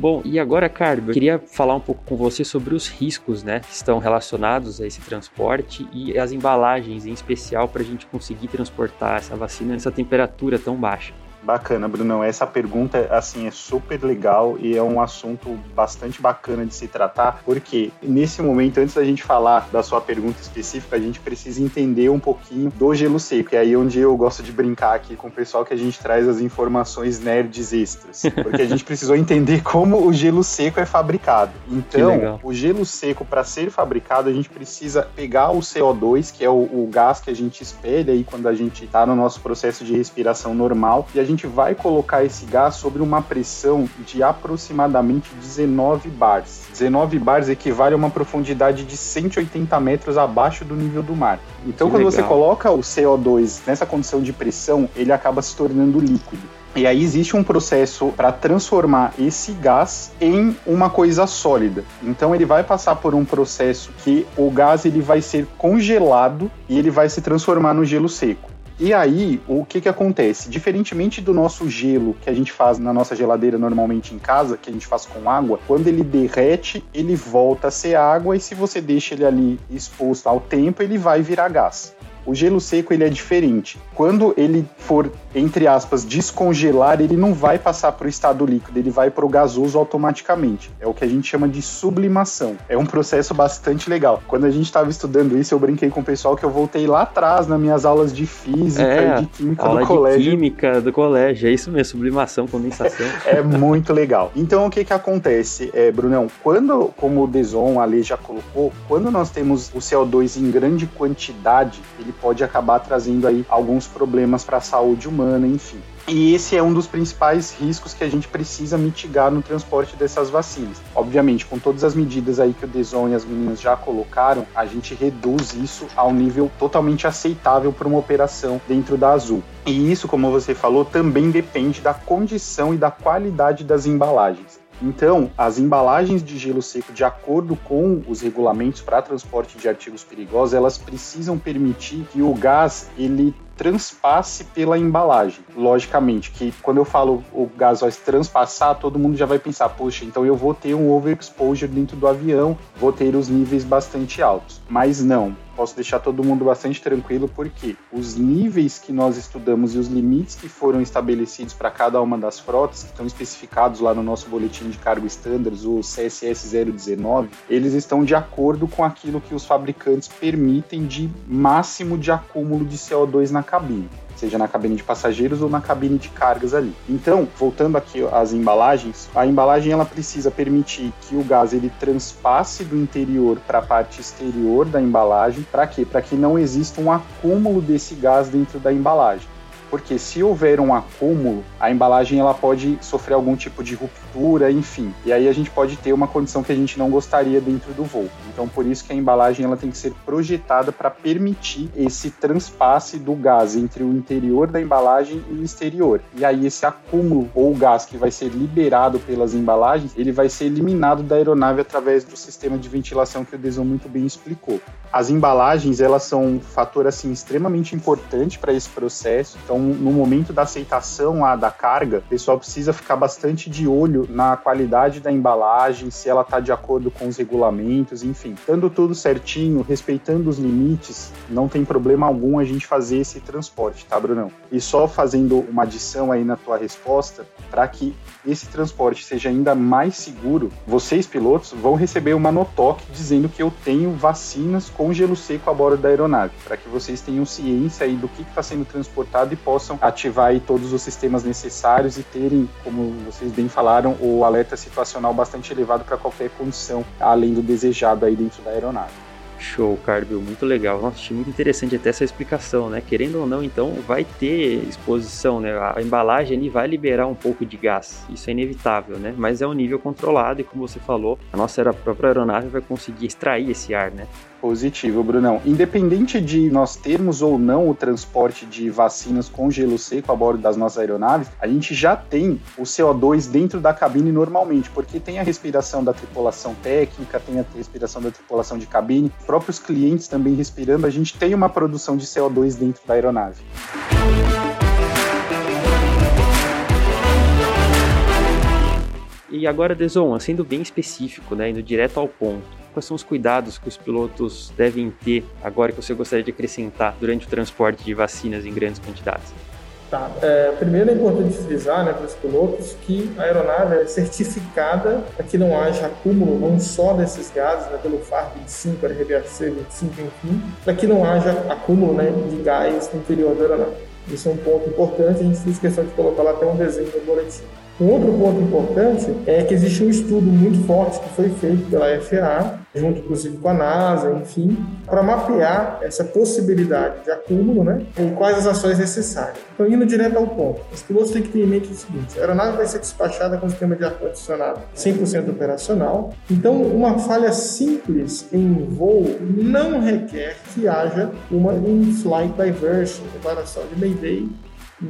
Bom, 0.03 0.21
e 0.25 0.37
agora, 0.37 0.67
Carlos, 0.67 1.07
eu 1.07 1.13
queria 1.13 1.39
falar 1.39 1.75
um 1.75 1.79
pouco 1.79 2.03
com 2.03 2.17
você 2.17 2.43
sobre 2.43 2.75
os 2.75 2.89
riscos, 2.89 3.41
né, 3.41 3.61
que 3.61 3.71
estão 3.71 3.99
relacionados 3.99 4.81
a 4.81 4.85
esse 4.85 4.99
transporte 4.99 5.87
e 5.93 6.19
as 6.19 6.33
embalagens, 6.33 7.05
em 7.05 7.13
especial, 7.13 7.69
para 7.69 7.83
a 7.83 7.85
gente 7.85 8.05
conseguir 8.07 8.49
transportar 8.49 9.19
essa 9.19 9.33
vacina 9.37 9.71
nessa 9.71 9.93
temperatura 9.93 10.59
tão 10.59 10.75
baixa. 10.75 11.13
Bacana, 11.43 11.87
Brunão. 11.87 12.23
Essa 12.23 12.47
pergunta, 12.47 13.07
assim, 13.11 13.47
é 13.47 13.51
super 13.51 14.01
legal 14.03 14.57
e 14.59 14.77
é 14.77 14.81
um 14.81 15.01
assunto 15.01 15.59
bastante 15.75 16.21
bacana 16.21 16.65
de 16.65 16.73
se 16.73 16.87
tratar, 16.87 17.41
porque 17.45 17.91
nesse 18.01 18.41
momento, 18.41 18.79
antes 18.79 18.95
da 18.95 19.03
gente 19.03 19.23
falar 19.23 19.67
da 19.71 19.83
sua 19.83 19.99
pergunta 19.99 20.41
específica, 20.41 20.95
a 20.95 20.99
gente 20.99 21.19
precisa 21.19 21.61
entender 21.61 22.09
um 22.09 22.19
pouquinho 22.19 22.71
do 22.71 22.93
gelo 22.93 23.19
seco. 23.19 23.53
E 23.53 23.57
aí 23.57 23.75
onde 23.75 23.99
eu 23.99 24.15
gosto 24.15 24.41
de 24.41 24.51
brincar 24.51 24.95
aqui 24.95 25.15
com 25.15 25.27
o 25.27 25.31
pessoal 25.31 25.65
que 25.65 25.73
a 25.73 25.77
gente 25.77 25.99
traz 25.99 26.27
as 26.27 26.39
informações 26.39 27.19
nerds 27.19 27.73
extras. 27.73 28.21
Porque 28.41 28.61
a 28.61 28.67
gente 28.67 28.83
precisou 28.83 29.15
entender 29.15 29.61
como 29.63 30.07
o 30.07 30.13
gelo 30.13 30.43
seco 30.43 30.79
é 30.79 30.85
fabricado. 30.85 31.51
Então, 31.69 32.39
o 32.43 32.53
gelo 32.53 32.85
seco, 32.85 33.25
para 33.25 33.43
ser 33.43 33.69
fabricado, 33.69 34.29
a 34.29 34.33
gente 34.33 34.49
precisa 34.49 35.07
pegar 35.15 35.51
o 35.51 35.59
CO2, 35.59 36.31
que 36.31 36.43
é 36.43 36.49
o, 36.49 36.53
o 36.53 36.89
gás 36.91 37.19
que 37.19 37.29
a 37.29 37.35
gente 37.35 37.61
espelha 37.61 38.13
aí 38.13 38.23
quando 38.23 38.47
a 38.47 38.53
gente 38.53 38.85
está 38.85 39.05
no 39.05 39.15
nosso 39.15 39.41
processo 39.41 39.83
de 39.83 39.95
respiração 39.95 40.53
normal, 40.53 41.07
e 41.13 41.19
a 41.19 41.23
gente 41.23 41.32
gente 41.33 41.47
vai 41.47 41.75
colocar 41.75 42.23
esse 42.23 42.45
gás 42.45 42.75
sobre 42.75 43.01
uma 43.01 43.21
pressão 43.21 43.89
de 44.05 44.23
aproximadamente 44.23 45.29
19 45.35 46.09
bars. 46.09 46.63
19 46.71 47.19
bars 47.19 47.49
equivale 47.49 47.93
a 47.93 47.97
uma 47.97 48.09
profundidade 48.09 48.83
de 48.85 48.95
180 48.95 49.79
metros 49.79 50.17
abaixo 50.17 50.63
do 50.63 50.75
nível 50.75 51.03
do 51.03 51.15
mar. 51.15 51.39
Então, 51.65 51.87
que 51.87 51.93
quando 51.93 52.05
legal. 52.05 52.11
você 52.11 52.23
coloca 52.23 52.71
o 52.71 52.79
CO2 52.79 53.61
nessa 53.65 53.85
condição 53.85 54.21
de 54.21 54.31
pressão, 54.31 54.87
ele 54.95 55.11
acaba 55.11 55.41
se 55.41 55.55
tornando 55.55 55.99
líquido. 55.99 56.43
E 56.75 56.87
aí 56.87 57.03
existe 57.03 57.37
um 57.37 57.43
processo 57.43 58.07
para 58.17 58.31
transformar 58.31 59.13
esse 59.19 59.51
gás 59.51 60.11
em 60.19 60.55
uma 60.65 60.89
coisa 60.89 61.27
sólida. 61.27 61.83
Então 62.01 62.33
ele 62.33 62.45
vai 62.45 62.63
passar 62.63 62.95
por 62.95 63.13
um 63.13 63.23
processo 63.23 63.91
que 64.03 64.25
o 64.35 64.49
gás 64.49 64.83
ele 64.83 64.99
vai 64.99 65.21
ser 65.21 65.45
congelado 65.55 66.49
e 66.67 66.79
ele 66.79 66.89
vai 66.89 67.09
se 67.09 67.21
transformar 67.21 67.75
no 67.75 67.85
gelo 67.85 68.09
seco. 68.09 68.52
E 68.83 68.93
aí, 68.93 69.39
o 69.47 69.63
que 69.63 69.79
que 69.79 69.87
acontece? 69.87 70.49
Diferentemente 70.49 71.21
do 71.21 71.33
nosso 71.33 71.69
gelo 71.69 72.17
que 72.19 72.29
a 72.29 72.33
gente 72.33 72.51
faz 72.51 72.77
na 72.77 72.91
nossa 72.91 73.15
geladeira 73.15 73.57
normalmente 73.57 74.13
em 74.13 74.19
casa, 74.19 74.57
que 74.57 74.69
a 74.69 74.73
gente 74.73 74.85
faz 74.85 75.05
com 75.05 75.29
água, 75.29 75.57
quando 75.65 75.87
ele 75.87 76.03
derrete, 76.03 76.83
ele 76.93 77.15
volta 77.15 77.69
a 77.69 77.71
ser 77.71 77.95
água 77.95 78.35
e 78.35 78.41
se 78.41 78.53
você 78.53 78.81
deixa 78.81 79.13
ele 79.13 79.23
ali 79.23 79.57
exposto 79.69 80.27
ao 80.27 80.41
tempo, 80.41 80.83
ele 80.83 80.97
vai 80.97 81.21
virar 81.21 81.47
gás. 81.47 81.95
O 82.25 82.33
gelo 82.33 82.59
seco 82.59 82.93
ele 82.93 83.03
é 83.03 83.09
diferente. 83.09 83.79
Quando 83.95 84.33
ele 84.37 84.65
for, 84.77 85.11
entre 85.35 85.67
aspas, 85.67 86.05
descongelar, 86.05 87.01
ele 87.01 87.17
não 87.17 87.33
vai 87.33 87.59
passar 87.59 87.91
para 87.91 88.05
o 88.05 88.09
estado 88.09 88.45
líquido, 88.45 88.79
ele 88.79 88.89
vai 88.89 89.09
para 89.09 89.25
o 89.25 89.29
gasoso 89.29 89.77
automaticamente. 89.77 90.71
É 90.79 90.87
o 90.87 90.93
que 90.93 91.03
a 91.03 91.07
gente 91.07 91.27
chama 91.27 91.47
de 91.47 91.61
sublimação. 91.61 92.55
É 92.69 92.77
um 92.77 92.85
processo 92.85 93.33
bastante 93.33 93.89
legal. 93.89 94.21
Quando 94.27 94.45
a 94.45 94.51
gente 94.51 94.65
estava 94.65 94.89
estudando 94.89 95.37
isso, 95.37 95.53
eu 95.53 95.59
brinquei 95.59 95.89
com 95.89 95.99
o 95.99 96.03
pessoal 96.03 96.35
que 96.35 96.43
eu 96.43 96.49
voltei 96.49 96.87
lá 96.87 97.01
atrás 97.01 97.47
nas 97.47 97.59
minhas 97.59 97.85
aulas 97.85 98.13
de 98.13 98.25
física 98.25 98.83
é, 98.83 99.17
e 99.17 99.21
de 99.21 99.27
química 99.27 99.63
aula 99.63 99.81
do 99.81 99.87
colégio. 99.87 100.21
De 100.21 100.29
química 100.29 100.81
do 100.81 100.93
colégio, 100.93 101.49
é 101.49 101.51
isso 101.51 101.69
mesmo, 101.71 101.91
sublimação, 101.91 102.47
condensação. 102.47 103.05
é 103.25 103.41
muito 103.41 103.91
legal. 103.91 104.31
Então 104.35 104.65
o 104.65 104.69
que 104.69 104.85
que 104.85 104.93
acontece, 104.93 105.69
é, 105.73 105.91
Brunão? 105.91 106.27
Quando, 106.41 106.93
como 106.97 107.23
o 107.23 107.27
Deson, 107.27 107.79
a 107.79 107.85
lei 107.85 108.03
já 108.03 108.17
colocou, 108.17 108.71
quando 108.87 109.11
nós 109.11 109.29
temos 109.29 109.69
o 109.73 109.79
CO2 109.79 110.37
em 110.37 110.49
grande 110.49 110.87
quantidade, 110.87 111.81
ele 111.99 112.12
pode 112.13 112.43
acabar 112.43 112.79
trazendo 112.79 113.27
aí 113.27 113.45
alguns 113.49 113.87
problemas 113.87 114.43
para 114.43 114.57
a 114.57 114.61
saúde 114.61 115.07
humana, 115.07 115.47
enfim. 115.47 115.79
E 116.07 116.33
esse 116.33 116.57
é 116.57 116.61
um 116.61 116.73
dos 116.73 116.85
principais 116.85 117.55
riscos 117.57 117.93
que 117.93 118.03
a 118.03 118.09
gente 118.09 118.27
precisa 118.27 118.77
mitigar 118.77 119.31
no 119.31 119.41
transporte 119.41 119.95
dessas 119.95 120.29
vacinas. 120.29 120.81
Obviamente, 120.93 121.45
com 121.45 121.57
todas 121.57 121.83
as 121.83 121.95
medidas 121.95 122.41
aí 122.41 122.53
que 122.53 122.65
o 122.65 122.67
Deson 122.67 123.07
e 123.07 123.15
as 123.15 123.23
meninas 123.23 123.61
já 123.61 123.77
colocaram, 123.77 124.45
a 124.53 124.65
gente 124.65 124.93
reduz 124.93 125.53
isso 125.53 125.87
ao 125.95 126.11
nível 126.11 126.51
totalmente 126.59 127.07
aceitável 127.07 127.71
para 127.71 127.87
uma 127.87 127.99
operação 127.99 128.59
dentro 128.67 128.97
da 128.97 129.11
Azul. 129.11 129.41
E 129.65 129.91
isso, 129.91 130.07
como 130.07 130.29
você 130.29 130.53
falou, 130.53 130.83
também 130.83 131.31
depende 131.31 131.79
da 131.79 131.93
condição 131.93 132.73
e 132.73 132.77
da 132.77 132.91
qualidade 132.91 133.63
das 133.63 133.85
embalagens. 133.85 134.62
Então, 134.81 135.31
as 135.37 135.57
embalagens 135.57 136.23
de 136.23 136.37
gelo 136.37 136.61
seco, 136.61 136.91
de 136.91 137.03
acordo 137.03 137.55
com 137.55 138.01
os 138.07 138.21
regulamentos 138.21 138.81
para 138.81 139.01
transporte 139.01 139.57
de 139.57 139.67
artigos 139.67 140.03
perigosos, 140.03 140.53
elas 140.53 140.77
precisam 140.77 141.37
permitir 141.37 142.05
que 142.11 142.21
o 142.21 142.33
gás 142.33 142.89
ele 142.97 143.33
transpasse 143.55 144.45
pela 144.45 144.77
embalagem. 144.77 145.43
Logicamente 145.55 146.31
que 146.31 146.51
quando 146.61 146.77
eu 146.77 146.85
falo 146.85 147.23
o 147.31 147.49
gás 147.55 147.81
vai 147.81 147.91
transpassar, 147.91 148.79
todo 148.79 148.99
mundo 148.99 149.15
já 149.15 149.25
vai 149.25 149.39
pensar, 149.39 149.69
poxa, 149.69 150.05
então 150.05 150.25
eu 150.25 150.35
vou 150.35 150.53
ter 150.53 150.73
um 150.73 150.91
overexposure 150.91 151.71
dentro 151.71 151.95
do 151.95 152.07
avião, 152.07 152.57
vou 152.75 152.91
ter 152.91 153.15
os 153.15 153.29
níveis 153.29 153.63
bastante 153.63 154.21
altos. 154.21 154.61
Mas 154.67 155.03
não, 155.03 155.35
posso 155.55 155.75
deixar 155.75 155.99
todo 155.99 156.23
mundo 156.23 156.45
bastante 156.45 156.81
tranquilo, 156.81 157.29
porque 157.33 157.75
os 157.91 158.15
níveis 158.15 158.79
que 158.79 158.91
nós 158.91 159.17
estudamos 159.17 159.75
e 159.75 159.77
os 159.77 159.87
limites 159.87 160.35
que 160.35 160.49
foram 160.49 160.81
estabelecidos 160.81 161.53
para 161.53 161.71
cada 161.71 162.01
uma 162.01 162.17
das 162.17 162.39
frotas, 162.39 162.83
que 162.83 162.89
estão 162.89 163.05
especificados 163.05 163.79
lá 163.79 163.93
no 163.93 164.03
nosso 164.03 164.29
boletim 164.29 164.69
de 164.69 164.77
cargo 164.77 165.05
standards, 165.07 165.63
o 165.65 165.79
CSS 165.79 166.49
019, 166.49 167.29
eles 167.49 167.73
estão 167.73 168.03
de 168.03 168.15
acordo 168.15 168.67
com 168.67 168.83
aquilo 168.83 169.21
que 169.21 169.33
os 169.33 169.45
fabricantes 169.45 170.07
permitem 170.07 170.85
de 170.85 171.09
máximo 171.27 171.97
de 171.97 172.11
acúmulo 172.11 172.65
de 172.65 172.77
CO2 172.77 173.29
na 173.31 173.43
cabine 173.43 173.89
seja 174.23 174.37
na 174.37 174.47
cabine 174.47 174.77
de 174.77 174.83
passageiros 174.83 175.41
ou 175.41 175.49
na 175.49 175.59
cabine 175.59 175.97
de 175.97 176.07
cargas 176.07 176.53
ali. 176.53 176.73
Então, 176.87 177.27
voltando 177.37 177.77
aqui 177.77 178.07
às 178.09 178.31
embalagens, 178.31 179.09
a 179.13 179.25
embalagem 179.25 179.73
ela 179.73 179.83
precisa 179.83 180.31
permitir 180.31 180.93
que 181.01 181.15
o 181.15 181.23
gás 181.23 181.51
ele 181.51 181.69
transpasse 181.77 182.63
do 182.63 182.77
interior 182.77 183.37
para 183.45 183.59
a 183.59 183.61
parte 183.61 183.99
exterior 183.99 184.65
da 184.65 184.81
embalagem. 184.81 185.45
Para 185.51 185.67
quê? 185.67 185.85
Para 185.85 186.01
que 186.01 186.15
não 186.15 186.39
exista 186.39 186.79
um 186.79 186.89
acúmulo 186.89 187.61
desse 187.61 187.95
gás 187.95 188.29
dentro 188.29 188.59
da 188.59 188.71
embalagem 188.71 189.27
porque 189.69 189.97
se 189.97 190.21
houver 190.21 190.59
um 190.59 190.71
acúmulo, 190.71 191.43
a 191.59 191.71
embalagem 191.71 192.19
ela 192.19 192.35
pode 192.35 192.77
sofrer 192.79 193.15
algum 193.15 193.35
tipo 193.35 193.63
de 193.63 193.73
ruptura, 193.73 194.02
enfim. 194.51 194.93
E 195.05 195.11
aí 195.11 195.27
a 195.27 195.33
gente 195.33 195.49
pode 195.49 195.77
ter 195.77 195.93
uma 195.93 196.07
condição 196.07 196.43
que 196.43 196.51
a 196.51 196.55
gente 196.55 196.77
não 196.77 196.89
gostaria 196.89 197.41
dentro 197.41 197.73
do 197.73 197.83
voo. 197.83 198.09
Então 198.31 198.47
por 198.47 198.65
isso 198.65 198.83
que 198.83 198.93
a 198.93 198.95
embalagem 198.95 199.45
ela 199.45 199.57
tem 199.57 199.69
que 199.69 199.77
ser 199.77 199.93
projetada 200.05 200.71
para 200.71 200.89
permitir 200.89 201.69
esse 201.75 202.09
transpasse 202.09 202.97
do 202.97 203.13
gás 203.13 203.55
entre 203.55 203.83
o 203.83 203.91
interior 203.91 204.47
da 204.47 204.61
embalagem 204.61 205.23
e 205.29 205.33
o 205.33 205.43
exterior. 205.43 206.01
E 206.15 206.25
aí 206.25 206.45
esse 206.45 206.65
acúmulo 206.65 207.29
ou 207.33 207.53
gás 207.55 207.85
que 207.85 207.97
vai 207.97 208.11
ser 208.11 208.29
liberado 208.29 208.99
pelas 208.99 209.33
embalagens, 209.33 209.93
ele 209.97 210.11
vai 210.11 210.29
ser 210.29 210.45
eliminado 210.45 211.03
da 211.03 211.15
aeronave 211.15 211.61
através 211.61 212.03
do 212.03 212.15
sistema 212.15 212.57
de 212.57 212.69
ventilação 212.69 213.25
que 213.25 213.35
o 213.35 213.37
Deson 213.37 213.63
muito 213.63 213.89
bem 213.89 214.05
explicou. 214.05 214.59
As 214.91 215.09
embalagens, 215.09 215.79
elas 215.79 216.03
são 216.03 216.23
um 216.23 216.39
fator 216.39 216.85
assim 216.85 217.11
extremamente 217.11 217.75
importante 217.75 218.37
para 218.37 218.53
esse 218.53 218.69
processo. 218.69 219.37
Então, 219.43 219.57
no 219.57 219.91
momento 219.91 220.31
da 220.31 220.43
aceitação 220.43 221.21
lá 221.21 221.35
da 221.35 221.49
carga, 221.49 221.99
o 221.99 222.09
pessoal 222.09 222.37
precisa 222.37 222.73
ficar 222.73 222.95
bastante 222.95 223.49
de 223.49 223.67
olho 223.67 224.02
na 224.09 224.37
qualidade 224.37 224.99
da 224.99 225.11
embalagem, 225.11 225.89
se 225.89 226.09
ela 226.09 226.21
está 226.21 226.39
de 226.39 226.51
acordo 226.51 226.91
com 226.91 227.07
os 227.07 227.17
regulamentos, 227.17 228.03
enfim. 228.03 228.33
Estando 228.33 228.69
tudo 228.69 228.95
certinho, 228.95 229.61
respeitando 229.61 230.29
os 230.29 230.37
limites, 230.37 231.11
não 231.29 231.47
tem 231.47 231.63
problema 231.65 232.05
algum 232.05 232.39
a 232.39 232.43
gente 232.43 232.67
fazer 232.67 232.97
esse 232.97 233.19
transporte, 233.19 233.85
tá, 233.85 233.99
Brunão? 233.99 234.31
E 234.51 234.59
só 234.59 234.87
fazendo 234.87 235.39
uma 235.49 235.63
adição 235.63 236.11
aí 236.11 236.23
na 236.23 236.35
tua 236.35 236.57
resposta, 236.57 237.25
para 237.49 237.67
que 237.67 237.95
esse 238.25 238.47
transporte 238.47 239.03
seja 239.03 239.29
ainda 239.29 239.53
mais 239.55 239.95
seguro, 239.95 240.51
vocês 240.65 241.05
pilotos 241.05 241.53
vão 241.53 241.75
receber 241.75 242.13
uma 242.13 242.31
notoque 242.31 242.85
dizendo 242.91 243.29
que 243.29 243.41
eu 243.41 243.51
tenho 243.63 243.91
vacinas 243.91 244.69
com 244.69 244.93
gelo 244.93 245.15
seco 245.15 245.49
a 245.49 245.53
bordo 245.53 245.77
da 245.77 245.89
aeronave, 245.89 246.33
para 246.43 246.57
que 246.57 246.69
vocês 246.69 247.01
tenham 247.01 247.25
ciência 247.25 247.85
aí 247.85 247.95
do 247.95 248.07
que 248.07 248.21
está 248.21 248.41
sendo 248.41 248.65
transportado 248.65 249.33
e 249.33 249.37
possam 249.37 249.77
ativar 249.81 250.27
aí 250.27 250.39
todos 250.39 250.73
os 250.73 250.81
sistemas 250.81 251.23
necessários 251.23 251.97
e 251.97 252.03
terem, 252.03 252.49
como 252.63 252.93
vocês 253.05 253.31
bem 253.31 253.49
falaram, 253.49 253.92
o 253.99 254.23
alerta 254.23 254.55
situacional 254.57 255.13
bastante 255.13 255.51
elevado 255.53 255.83
para 255.83 255.97
qualquer 255.97 256.29
condição 256.31 256.85
além 256.99 257.33
do 257.33 257.41
desejado 257.41 258.05
aí 258.05 258.15
dentro 258.15 258.41
da 258.43 258.51
aeronave. 258.51 258.91
Show, 259.43 259.77
Carbil, 259.85 260.21
muito 260.21 260.45
legal. 260.45 260.81
Nossa, 260.81 260.95
achei 260.95 261.15
muito 261.15 261.29
interessante 261.29 261.75
até 261.75 261.89
essa 261.89 262.03
explicação, 262.03 262.69
né? 262.69 262.81
Querendo 262.81 263.19
ou 263.19 263.27
não, 263.27 263.43
então 263.43 263.73
vai 263.85 264.05
ter 264.05 264.63
exposição, 264.69 265.41
né? 265.41 265.51
A 265.75 265.81
embalagem 265.81 266.37
ali 266.37 266.47
vai 266.47 266.65
liberar 266.65 267.07
um 267.07 267.15
pouco 267.15 267.45
de 267.45 267.57
gás, 267.57 268.05
isso 268.09 268.29
é 268.29 268.31
inevitável, 268.31 268.97
né? 268.97 269.13
Mas 269.17 269.41
é 269.41 269.47
um 269.47 269.51
nível 269.51 269.77
controlado 269.77 270.39
e 270.39 270.43
como 270.45 270.65
você 270.65 270.79
falou, 270.79 271.19
a 271.31 271.35
nossa 271.35 271.73
própria 271.73 272.07
aeronave 272.07 272.47
vai 272.47 272.61
conseguir 272.61 273.05
extrair 273.05 273.49
esse 273.49 273.75
ar, 273.75 273.91
né? 273.91 274.07
Positivo, 274.43 275.01
Brunão. 275.01 275.41
Independente 275.45 276.19
de 276.19 276.49
nós 276.49 276.75
termos 276.75 277.21
ou 277.21 277.39
não 277.39 277.69
o 277.69 277.73
transporte 277.73 278.45
de 278.45 278.69
vacinas 278.69 279.29
com 279.29 279.49
gelo 279.49 279.77
seco 279.77 280.11
a 280.11 280.15
bordo 280.17 280.41
das 280.41 280.57
nossas 280.57 280.79
aeronaves, 280.79 281.29
a 281.39 281.47
gente 281.47 281.73
já 281.73 281.95
tem 281.95 282.41
o 282.57 282.63
CO2 282.63 283.31
dentro 283.31 283.61
da 283.61 283.73
cabine 283.73 284.11
normalmente, 284.11 284.69
porque 284.69 284.99
tem 284.99 285.17
a 285.17 285.23
respiração 285.23 285.81
da 285.81 285.93
tripulação 285.93 286.53
técnica, 286.55 287.21
tem 287.21 287.39
a 287.39 287.45
respiração 287.55 288.01
da 288.01 288.11
tripulação 288.11 288.57
de 288.57 288.67
cabine, 288.67 289.09
próprios 289.25 289.59
clientes 289.59 290.09
também 290.09 290.35
respirando, 290.35 290.85
a 290.85 290.89
gente 290.89 291.17
tem 291.17 291.33
uma 291.33 291.47
produção 291.47 291.95
de 291.95 292.05
CO2 292.05 292.57
dentro 292.57 292.85
da 292.85 292.95
aeronave. 292.95 293.41
E 299.29 299.47
agora, 299.47 299.73
Deson, 299.73 300.19
sendo 300.19 300.43
bem 300.43 300.61
específico, 300.61 301.33
né, 301.33 301.49
indo 301.49 301.63
direto 301.63 301.97
ao 301.97 302.09
ponto, 302.09 302.62
quais 302.73 302.85
são 302.85 302.95
os 302.95 303.03
cuidados 303.03 303.57
que 303.57 303.67
os 303.67 303.77
pilotos 303.77 304.51
devem 304.57 304.91
ter 305.03 305.23
agora 305.41 305.71
que 305.71 305.81
você 305.81 305.93
gostaria 305.93 306.23
de 306.23 306.31
acrescentar 306.31 306.95
durante 306.99 307.27
o 307.27 307.29
transporte 307.29 307.83
de 307.83 307.93
vacinas 307.93 308.45
em 308.45 308.53
grandes 308.53 308.79
quantidades? 308.79 309.31
Tá. 309.93 310.09
É, 310.23 310.51
primeiro 310.57 310.89
é 310.89 310.93
importante 310.93 311.37
frisar 311.37 311.85
né, 311.85 311.93
para 311.93 312.05
os 312.05 312.15
pilotos 312.15 312.75
que 312.81 313.13
a 313.15 313.21
aeronave 313.21 313.75
é 313.75 313.85
certificada 313.85 315.03
para 315.15 315.23
que 315.23 315.37
não 315.37 315.55
haja 315.59 315.85
acúmulo 315.85 316.39
não 316.39 316.59
só 316.59 316.93
desses 316.93 317.29
gases, 317.29 317.71
né, 317.71 317.77
pelo 317.77 317.99
FAR 317.99 318.31
25, 318.35 318.83
RBAC 318.87 319.27
25, 319.39 319.93
enfim, 320.01 320.41
para 320.63 320.73
que 320.73 320.87
não 320.87 321.05
haja 321.05 321.31
acúmulo 321.47 321.93
né, 321.93 322.11
de 322.27 322.37
gás 322.37 322.89
no 322.91 323.01
interior 323.01 323.35
da 323.35 323.43
aeronave. 323.43 323.75
Isso 324.07 324.27
é 324.27 324.31
um 324.31 324.37
ponto 324.37 324.67
importante, 324.67 325.19
a 325.19 325.23
gente 325.23 325.37
fez 325.37 325.59
questão 325.59 325.85
de 325.85 325.91
colocar 325.91 326.23
lá 326.23 326.31
até 326.31 326.45
um 326.47 326.55
desenho 326.55 326.89
no 326.91 327.05
boletim. 327.05 327.43
Um 327.81 327.89
outro 327.89 328.13
ponto 328.13 328.39
importante 328.39 329.15
é 329.25 329.43
que 329.43 329.53
existe 329.53 329.83
um 329.83 329.89
estudo 329.89 330.21
muito 330.21 330.63
forte 330.67 330.99
que 330.99 331.09
foi 331.09 331.29
feito 331.29 331.69
pela 331.71 331.99
FAA, 331.99 332.59
junto 332.75 332.99
inclusive 332.99 333.37
com 333.37 333.49
a 333.49 333.53
NASA, 333.53 334.11
enfim, 334.11 334.55
para 334.85 335.01
mapear 335.01 335.79
essa 335.81 336.03
possibilidade 336.03 337.03
de 337.03 337.09
acúmulo 337.09 337.63
né, 337.63 337.83
e 337.97 338.11
quais 338.11 338.37
as 338.37 338.45
ações 338.45 338.77
necessárias. 338.77 339.37
Então, 339.55 339.67
indo 339.67 339.87
direto 339.87 340.17
ao 340.17 340.27
ponto, 340.27 340.61
os 340.71 340.83
pilotos 340.83 341.11
têm 341.11 341.23
que 341.23 341.29
ter 341.29 341.39
em 341.39 341.47
mente 341.47 341.71
o 341.71 341.75
seguinte: 341.75 342.17
a 342.17 342.21
aeronave 342.21 342.57
vai 342.57 342.67
ser 342.67 342.77
despachada 342.77 343.37
com 343.37 343.47
o 343.47 343.49
sistema 343.49 343.75
de 343.75 343.83
ar-condicionado 343.83 344.61
100% 344.75 345.29
operacional, 345.29 346.13
então, 346.29 346.61
uma 346.61 346.99
falha 346.99 347.31
simples 347.31 348.27
em 348.31 348.53
voo 348.69 349.17
não 349.19 349.81
requer 349.81 350.37
que 350.53 350.67
haja 350.67 351.09
uma 351.31 351.53
in-flight 351.55 352.33
diversion, 352.33 353.03
declaração 353.13 353.63
de 353.73 353.79
Mayday 353.79 354.29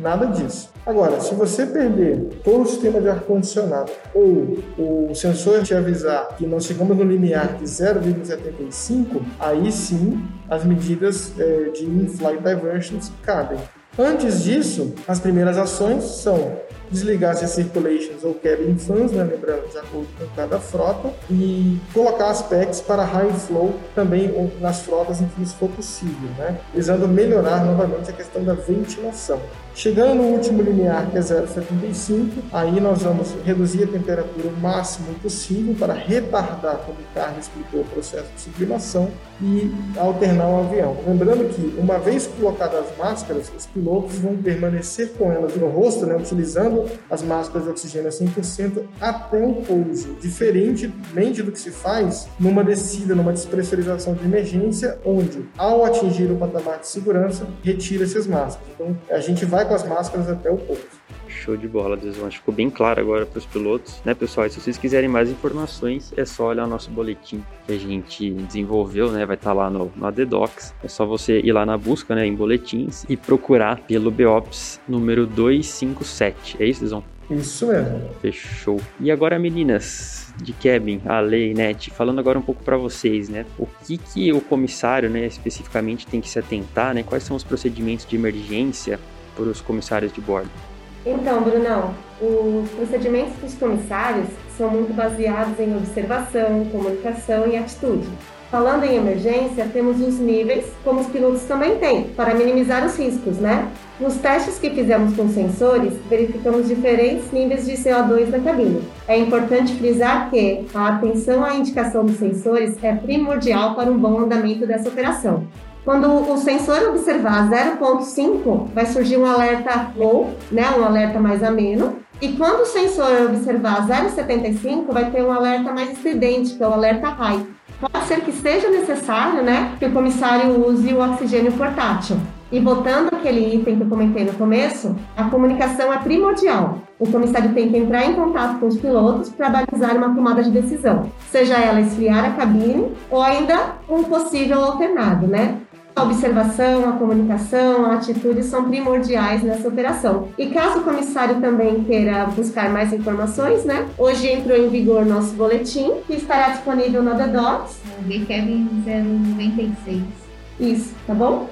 Nada 0.02 0.26
disso. 0.28 0.72
Agora, 0.86 1.20
se 1.22 1.34
você 1.36 1.66
perder 1.66 2.42
todo 2.44 2.64
o 2.64 2.66
sistema 2.66 3.00
de 3.00 3.08
ar-condicionado 3.08 3.92
ou 4.14 4.60
o 4.78 5.16
sensor 5.16 5.64
te 5.64 5.74
avisar 5.74 6.36
que 6.36 6.46
nós 6.46 6.66
chegamos 6.66 6.98
no 6.98 7.04
limiar 7.04 7.56
de 7.58 7.64
0,75, 7.64 9.22
aí 9.40 9.72
sim 9.72 10.22
as 10.50 10.66
medidas 10.66 11.32
é, 11.40 11.70
de 11.70 11.86
in-flight 11.86 12.44
diversions 12.44 13.12
cabem. 13.22 13.60
Antes 13.98 14.44
disso, 14.44 14.96
as 15.08 15.20
primeiras 15.20 15.56
ações 15.56 16.04
são 16.04 16.58
desligar 16.90 17.32
as 17.32 17.50
circulations 17.50 18.24
ou 18.24 18.34
cabin 18.34 18.78
fans, 18.78 19.12
né, 19.12 19.24
lembrando 19.24 19.70
de 19.70 19.78
acordo 19.78 20.08
com 20.18 20.26
cada 20.36 20.60
frota, 20.60 21.12
e 21.30 21.80
colocar 21.94 22.30
as 22.30 22.42
PECs 22.42 22.82
para 22.82 23.04
high 23.04 23.32
flow 23.34 23.76
também 23.94 24.32
nas 24.60 24.82
frotas 24.82 25.22
em 25.22 25.28
que 25.28 25.44
isso 25.44 25.56
for 25.56 25.70
possível, 25.70 26.30
né, 26.38 26.60
visando 26.74 27.08
melhorar 27.08 27.64
novamente 27.66 28.10
a 28.10 28.14
questão 28.14 28.44
da 28.44 28.54
ventilação. 28.54 29.40
Chegando 29.76 30.16
no 30.16 30.24
último 30.24 30.62
limiar, 30.62 31.10
que 31.10 31.18
é 31.18 31.22
0,75, 31.22 32.30
aí 32.52 32.80
nós 32.80 33.02
vamos 33.02 33.34
reduzir 33.44 33.84
a 33.84 33.88
temperatura 33.88 34.48
o 34.48 34.62
máximo 34.62 35.14
possível 35.16 35.76
para 35.78 35.94
retardar, 35.94 36.78
como 36.86 37.00
o 37.00 37.14
Carlos 37.14 37.46
explicou, 37.46 37.82
o 37.82 37.86
processo 37.86 38.30
de 38.36 38.42
sublimação 38.42 39.10
e 39.42 39.72
alternar 39.98 40.48
o 40.48 40.60
avião. 40.60 40.96
Lembrando 41.08 41.50
que, 41.50 41.80
uma 41.80 41.98
vez 41.98 42.28
colocadas 42.28 42.86
as 42.88 42.98
máscaras, 42.98 43.52
os 43.58 43.66
pilotos 43.66 44.16
vão 44.20 44.38
permanecer 44.38 45.14
com 45.18 45.32
elas 45.32 45.56
no 45.56 45.68
rosto, 45.68 46.06
né, 46.06 46.16
utilizando 46.16 46.86
as 47.10 47.24
máscaras 47.24 47.64
de 47.64 47.72
oxigênio 47.72 48.08
a 48.08 48.12
100% 48.12 48.84
até 49.02 49.44
o 49.44 49.56
pouso, 49.56 50.16
diferentemente 50.22 51.42
do 51.42 51.52
que 51.52 51.60
se 51.60 51.72
faz 51.72 52.28
numa 52.40 52.64
descida, 52.64 53.16
numa 53.16 53.34
despressurização 53.34 54.14
de 54.14 54.24
emergência, 54.24 55.00
onde, 55.04 55.46
ao 55.58 55.84
atingir 55.84 56.32
o 56.32 56.36
patamar 56.36 56.80
de 56.80 56.88
segurança, 56.88 57.48
retira 57.64 58.04
essas 58.04 58.28
máscaras. 58.28 58.70
Então, 58.76 58.96
a 59.10 59.20
gente 59.20 59.46
vai 59.46 59.63
com 59.66 59.74
as 59.74 59.88
máscaras 59.88 60.30
até 60.30 60.50
o 60.50 60.58
pouso. 60.58 61.04
Show 61.28 61.58
de 61.58 61.68
bola, 61.68 61.98
Deson. 61.98 62.26
Acho 62.26 62.38
que 62.38 62.40
ficou 62.40 62.54
bem 62.54 62.70
claro 62.70 63.02
agora 63.02 63.26
para 63.26 63.40
os 63.40 63.46
pilotos, 63.46 64.02
né, 64.06 64.14
pessoal? 64.14 64.46
E 64.48 64.50
se 64.50 64.62
vocês 64.62 64.78
quiserem 64.78 65.10
mais 65.10 65.30
informações, 65.30 66.14
é 66.16 66.24
só 66.26 66.48
olhar 66.48 66.66
o 66.66 66.68
nosso 66.68 66.92
boletim 66.92 67.44
que 67.66 67.74
a 67.74 67.78
gente 67.78 68.30
desenvolveu, 68.32 69.12
né? 69.12 69.26
Vai 69.26 69.36
estar 69.36 69.50
tá 69.50 69.54
lá 69.54 69.70
no, 69.70 69.92
no. 69.96 70.14
É 70.84 70.88
só 70.88 71.06
você 71.06 71.40
ir 71.40 71.52
lá 71.52 71.66
na 71.66 71.78
busca, 71.78 72.16
né, 72.16 72.26
em 72.26 72.36
boletins 72.36 73.04
e 73.10 73.18
procurar 73.18 73.80
pelo 73.82 74.12
BOPS 74.12 74.80
número 74.88 75.26
257. 75.26 76.58
É 76.60 76.66
isso, 76.66 76.82
Deson? 76.82 77.04
Isso 77.30 77.68
mesmo. 77.68 78.10
Fechou. 78.22 78.80
E 79.00 79.10
agora, 79.12 79.40
meninas 79.40 80.34
de 80.42 80.52
Kevin, 80.54 81.02
a 81.06 81.20
Lei 81.20 81.54
Net, 81.54 81.90
falando 81.92 82.20
agora 82.20 82.38
um 82.38 82.42
pouco 82.42 82.64
para 82.64 82.78
vocês, 82.78 83.30
né? 83.30 83.46
O 83.58 83.68
que 83.86 83.98
que 83.98 84.32
o 84.34 84.42
comissário, 84.42 85.10
né, 85.10 85.26
especificamente 85.26 86.06
tem 86.06 86.20
que 86.20 86.30
se 86.30 86.38
atentar, 86.38 86.94
né? 86.94 87.04
Quais 87.04 87.24
são 87.24 87.36
os 87.36 87.44
procedimentos 87.44 88.06
de 88.06 88.16
emergência 88.16 89.00
para 89.36 89.46
os 89.46 89.62
comissários 89.62 90.12
de 90.14 90.22
bordo? 90.22 90.50
Então, 91.06 91.42
Brunão, 91.44 91.94
os 92.22 92.70
procedimentos 92.72 93.34
dos 93.42 93.54
comissários 93.56 94.28
são 94.58 94.70
muito 94.70 94.94
baseados 94.94 95.60
em 95.60 95.76
observação, 95.76 96.66
comunicação 96.72 97.48
e 97.48 97.58
atitude. 97.58 98.08
Falando 98.50 98.84
em 98.84 98.96
emergência, 98.96 99.68
temos 99.74 100.00
os 100.00 100.20
níveis, 100.20 100.66
como 100.84 101.02
os 101.02 101.08
pilotos 101.08 101.42
também 101.46 101.80
têm, 101.80 102.04
para 102.10 102.36
minimizar 102.36 102.86
os 102.86 102.96
riscos, 102.96 103.38
né? 103.38 103.68
Nos 104.00 104.18
testes 104.18 104.60
que 104.60 104.70
fizemos 104.70 105.16
com 105.16 105.28
sensores, 105.28 105.94
verificamos 106.08 106.68
diferentes 106.68 107.32
níveis 107.32 107.66
de 107.66 107.74
CO2 107.74 108.30
na 108.30 108.40
cabine. 108.40 108.84
É 109.08 109.18
importante 109.18 109.74
frisar 109.74 110.30
que 110.30 110.68
a 110.72 110.90
atenção 110.90 111.44
à 111.44 111.56
indicação 111.56 112.06
dos 112.06 112.18
sensores 112.18 112.78
é 112.84 112.94
primordial 112.94 113.74
para 113.74 113.90
um 113.90 113.98
bom 113.98 114.20
andamento 114.20 114.68
dessa 114.68 114.88
operação. 114.88 115.48
Quando 115.84 116.32
o 116.32 116.38
sensor 116.38 116.82
observar 116.90 117.50
0.5, 117.50 118.68
vai 118.74 118.86
surgir 118.86 119.18
um 119.18 119.26
alerta 119.26 119.92
low, 119.98 120.34
né, 120.50 120.64
um 120.78 120.84
alerta 120.84 121.20
mais 121.20 121.44
ameno. 121.44 121.96
E 122.22 122.30
quando 122.34 122.62
o 122.62 122.66
sensor 122.66 123.26
observar 123.28 123.86
0.75, 123.86 124.94
vai 124.94 125.12
ter 125.12 125.22
um 125.22 125.32
alerta 125.32 125.74
mais 125.74 125.92
estridente, 125.92 126.56
que 126.56 126.64
é 126.64 126.68
o 126.68 126.72
alerta 126.72 127.10
high. 127.10 127.46
Pode 127.82 128.06
ser 128.06 128.22
que 128.22 128.32
seja 128.32 128.70
necessário, 128.70 129.44
né, 129.44 129.74
que 129.78 129.86
o 129.86 129.92
comissário 129.92 130.66
use 130.66 130.94
o 130.94 131.02
oxigênio 131.02 131.52
portátil. 131.52 132.18
E 132.50 132.62
voltando 132.62 133.10
aquele 133.14 133.56
item 133.56 133.76
que 133.76 133.84
eu 133.84 133.90
comentei 133.90 134.24
no 134.24 134.34
começo, 134.34 134.96
a 135.18 135.26
comunicação 135.26 135.92
é 135.92 135.98
primordial. 135.98 136.78
O 136.98 137.12
comissário 137.12 137.52
tem 137.54 137.70
que 137.70 137.78
entrar 137.78 138.06
em 138.06 138.14
contato 138.14 138.60
com 138.60 138.68
os 138.68 138.78
pilotos 138.78 139.30
para 139.32 139.50
balizar 139.50 139.98
uma 139.98 140.16
tomada 140.16 140.42
de 140.42 140.52
decisão, 140.52 141.12
seja 141.30 141.56
ela 141.56 141.82
esfriar 141.82 142.24
a 142.24 142.32
cabine 142.32 142.94
ou 143.10 143.22
ainda 143.22 143.74
um 143.90 144.04
possível 144.04 144.64
alternado, 144.64 145.28
né? 145.28 145.58
A 145.96 146.02
observação, 146.02 146.90
a 146.90 146.94
comunicação, 146.94 147.86
a 147.86 147.94
atitude 147.94 148.42
são 148.42 148.68
primordiais 148.68 149.44
nessa 149.44 149.68
operação. 149.68 150.30
E 150.40 150.48
caso 150.48 150.80
o 150.80 150.84
comissário 150.84 151.40
também 151.40 151.84
queira 151.84 152.26
buscar 152.26 152.72
mais 152.72 152.92
informações, 152.92 153.64
né? 153.64 153.88
Hoje 153.96 154.28
entrou 154.28 154.58
em 154.58 154.70
vigor 154.70 155.06
nosso 155.06 155.36
boletim, 155.36 155.92
que 156.08 156.16
estará 156.16 156.50
disponível 156.50 157.04
no 157.04 157.16
The 157.16 157.28
Docs. 157.28 157.80
Kevin 158.26 158.68
096. 159.38 160.02
Isso, 160.60 160.96
tá 161.06 161.14
bom? 161.14 161.48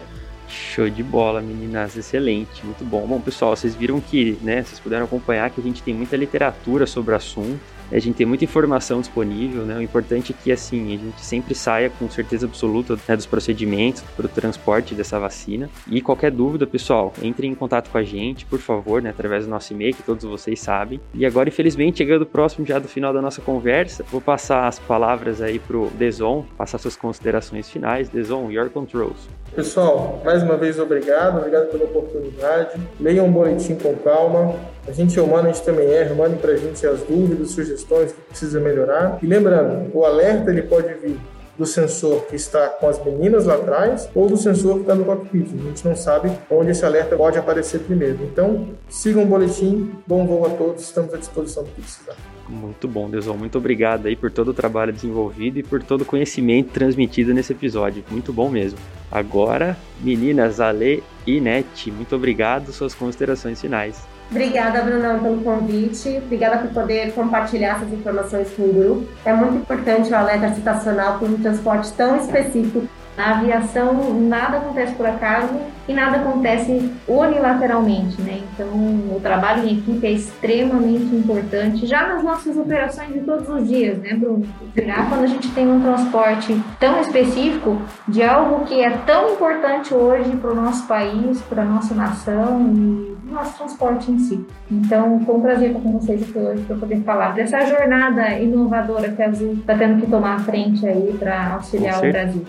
Show 0.48 0.90
de 0.90 1.04
bola, 1.04 1.40
meninas, 1.40 1.96
excelente, 1.96 2.66
muito 2.66 2.84
bom. 2.84 3.06
Bom, 3.06 3.22
pessoal, 3.22 3.56
vocês 3.56 3.76
viram 3.76 4.02
que, 4.02 4.40
né, 4.42 4.64
vocês 4.64 4.80
puderam 4.80 5.06
acompanhar 5.06 5.52
que 5.52 5.62
a 5.62 5.64
gente 5.64 5.84
tem 5.84 5.94
muita 5.94 6.18
literatura 6.18 6.88
sobre 6.88 7.14
o 7.14 7.16
assunto. 7.16 7.60
A 7.92 8.00
gente 8.00 8.16
tem 8.16 8.26
muita 8.26 8.44
informação 8.44 9.02
disponível, 9.02 9.64
né? 9.64 9.78
O 9.78 9.82
importante 9.82 10.34
é 10.34 10.44
que, 10.44 10.52
assim, 10.52 10.88
a 10.88 10.98
gente 10.98 11.26
sempre 11.26 11.54
saia 11.54 11.90
com 11.90 12.10
certeza 12.10 12.46
absoluta 12.46 12.98
né, 13.08 13.16
dos 13.16 13.26
procedimentos 13.26 14.02
para 14.16 14.26
o 14.26 14.30
transporte 14.30 14.96
dessa 14.96 15.20
vacina. 15.20 15.70
E 15.90 16.02
qualquer 16.02 16.32
dúvida, 16.32 16.66
pessoal, 16.66 17.14
entre 17.22 17.48
em 17.48 17.56
contato 17.56 17.90
com 17.90 17.98
a 17.98 18.04
gente, 18.04 18.46
por 18.46 18.60
favor, 18.60 19.02
né? 19.02 19.10
Através 19.10 19.46
do 19.46 19.50
nosso 19.50 19.74
e-mail, 19.74 19.94
que 19.94 20.04
todos 20.04 20.24
vocês 20.24 20.60
sabem. 20.60 21.00
E 21.14 21.26
agora, 21.26 21.50
infelizmente, 21.50 21.98
chegando 21.98 22.26
próximo 22.26 22.66
já 22.66 22.80
do 22.80 22.88
final 22.88 23.14
da 23.14 23.22
nossa 23.22 23.42
conversa, 23.42 24.06
vou 24.10 24.22
passar 24.22 24.68
as 24.68 24.80
palavras 24.80 25.42
aí 25.42 25.60
pro 25.60 25.90
Deson, 25.96 26.46
passar 26.58 26.78
suas 26.78 26.96
considerações 26.96 27.70
finais. 27.70 28.10
Deson, 28.10 28.50
your 28.52 28.70
controls. 28.70 29.28
Pessoal, 29.54 30.22
mais 30.24 30.42
uma 30.44 30.56
vez, 30.56 30.80
obrigado, 30.80 31.40
obrigado 31.40 31.72
pela 31.72 31.84
oportunidade. 31.84 32.80
Leiam 33.00 33.28
o 33.28 33.32
boletim 33.32 33.76
com 33.76 33.94
calma. 33.98 34.56
A 34.88 34.92
gente 34.92 35.18
é 35.18 35.22
humano, 35.22 35.50
a 35.50 35.52
gente 35.52 35.64
também 35.64 35.88
erra. 35.90 36.16
Mandem 36.16 36.38
para 36.38 36.52
a 36.52 36.58
gente 36.58 36.86
as 36.86 37.02
dúvidas, 37.02 37.52
sugestões 37.52 38.12
que 38.12 38.22
precisa 38.22 38.60
melhorar. 38.60 39.20
E 39.22 39.28
lembrando, 39.28 39.96
o 39.96 40.04
alerta 40.04 40.50
ele 40.50 40.64
pode 40.64 40.94
vir 40.96 41.18
do 41.58 41.66
sensor 41.66 42.26
que 42.26 42.36
está 42.36 42.68
com 42.70 42.88
as 42.88 43.04
meninas 43.04 43.46
lá 43.46 43.54
atrás 43.54 44.10
ou 44.16 44.28
do 44.28 44.36
sensor 44.36 44.76
que 44.76 44.82
está 44.82 44.96
no 44.96 45.06
cockpit. 45.06 45.48
A 45.54 45.64
gente 45.68 45.88
não 45.88 45.96
sabe 45.96 46.32
onde 46.50 46.72
esse 46.72 46.84
alerta 46.84 47.16
pode 47.16 47.38
aparecer 47.38 47.82
primeiro. 47.82 48.20
Então, 48.24 48.70
sigam 48.90 49.24
o 49.24 49.26
boletim. 49.28 49.92
Bom 50.08 50.26
voo 50.26 50.46
a 50.46 50.50
todos. 50.50 50.82
Estamos 50.82 51.14
à 51.14 51.18
disposição 51.18 51.64
do 51.64 51.70
que 51.70 51.82
precisar. 51.82 52.16
Muito 52.50 52.88
bom, 52.88 53.10
Deusão. 53.10 53.38
Muito 53.38 53.58
obrigado 53.58 54.08
aí 54.08 54.16
por 54.16 54.32
todo 54.32 54.50
o 54.50 54.54
trabalho 54.54 54.92
desenvolvido 54.92 55.60
e 55.60 55.64
por 55.64 55.84
todo 55.84 56.02
o 56.02 56.06
conhecimento 56.06 56.72
transmitido 56.72 57.34
nesse 57.34 57.54
episódio. 57.54 58.04
Muito 58.10 58.34
bom 58.34 58.50
mesmo. 58.50 58.80
Agora, 59.12 59.78
meninas, 60.02 60.60
Ale 60.60 61.04
e 61.26 61.40
Net, 61.40 61.92
muito 61.92 62.16
obrigado. 62.16 62.72
Suas 62.74 62.94
considerações 62.94 63.62
finais. 63.62 64.02
Obrigada, 64.32 64.82
Brunão, 64.82 65.20
pelo 65.20 65.44
convite. 65.44 66.22
Obrigada 66.24 66.60
por 66.60 66.70
poder 66.70 67.14
compartilhar 67.14 67.76
essas 67.76 67.92
informações 67.92 68.50
com 68.56 68.64
o 68.64 68.74
grupo. 68.74 69.08
É 69.26 69.34
muito 69.34 69.58
importante 69.58 70.10
o 70.10 70.16
alerta 70.16 70.54
citacional 70.56 71.20
por 71.20 71.30
um 71.30 71.38
transporte 71.38 71.92
tão 71.94 72.16
específico 72.16 72.88
na 73.18 73.38
aviação, 73.38 74.14
nada 74.22 74.58
acontece 74.58 74.96
por 74.96 75.06
acaso 75.06 75.50
e 75.88 75.94
nada 75.94 76.18
acontece 76.18 76.92
unilateralmente, 77.08 78.22
né? 78.22 78.42
Então, 78.54 78.68
o 78.68 79.20
trabalho 79.22 79.68
em 79.68 79.80
equipe 79.80 80.06
é 80.06 80.12
extremamente 80.12 81.16
importante, 81.16 81.86
já 81.86 82.08
nas 82.08 82.24
nossas 82.24 82.58
operações 82.58 83.14
de 83.14 83.22
todos 83.22 83.50
os 83.50 83.68
dias, 83.68 83.98
né, 83.98 84.14
Bruno? 84.14 84.46
Já 84.76 85.06
quando 85.06 85.24
a 85.24 85.28
gente 85.28 85.50
tem 85.52 85.68
um 85.68 85.82
transporte 85.82 86.60
tão 86.80 87.02
específico 87.02 87.82
de 88.08 88.24
algo 88.24 88.66
que 88.66 88.82
é 88.82 88.90
tão 88.90 89.34
importante 89.34 89.94
hoje 89.94 90.30
para 90.38 90.52
o 90.52 90.56
nosso 90.56 90.88
país, 90.88 91.42
para 91.42 91.64
a 91.64 91.66
nossa 91.66 91.94
nação 91.94 92.62
e 92.74 93.30
o 93.30 93.34
nosso 93.34 93.58
transporte 93.58 94.12
em 94.12 94.20
si. 94.20 94.46
Então, 94.70 95.20
foi 95.26 95.36
um 95.36 95.42
prazer 95.42 95.70
estar 95.70 95.82
com 95.82 96.00
vocês 96.00 96.22
aqui 96.22 96.38
hoje 96.38 96.64
para 96.64 96.76
poder 96.76 97.02
falar 97.02 97.34
dessa 97.34 97.66
jornada 97.66 98.38
inovadora 98.40 99.10
que 99.10 99.22
a 99.22 99.28
Azul 99.28 99.54
está 99.54 99.78
tendo 99.78 100.00
que 100.02 100.10
tomar 100.10 100.36
a 100.36 100.40
frente 100.40 100.86
aí 100.86 101.16
para 101.18 101.54
auxiliar 101.54 101.98
o 102.00 102.12
Brasil. 102.12 102.46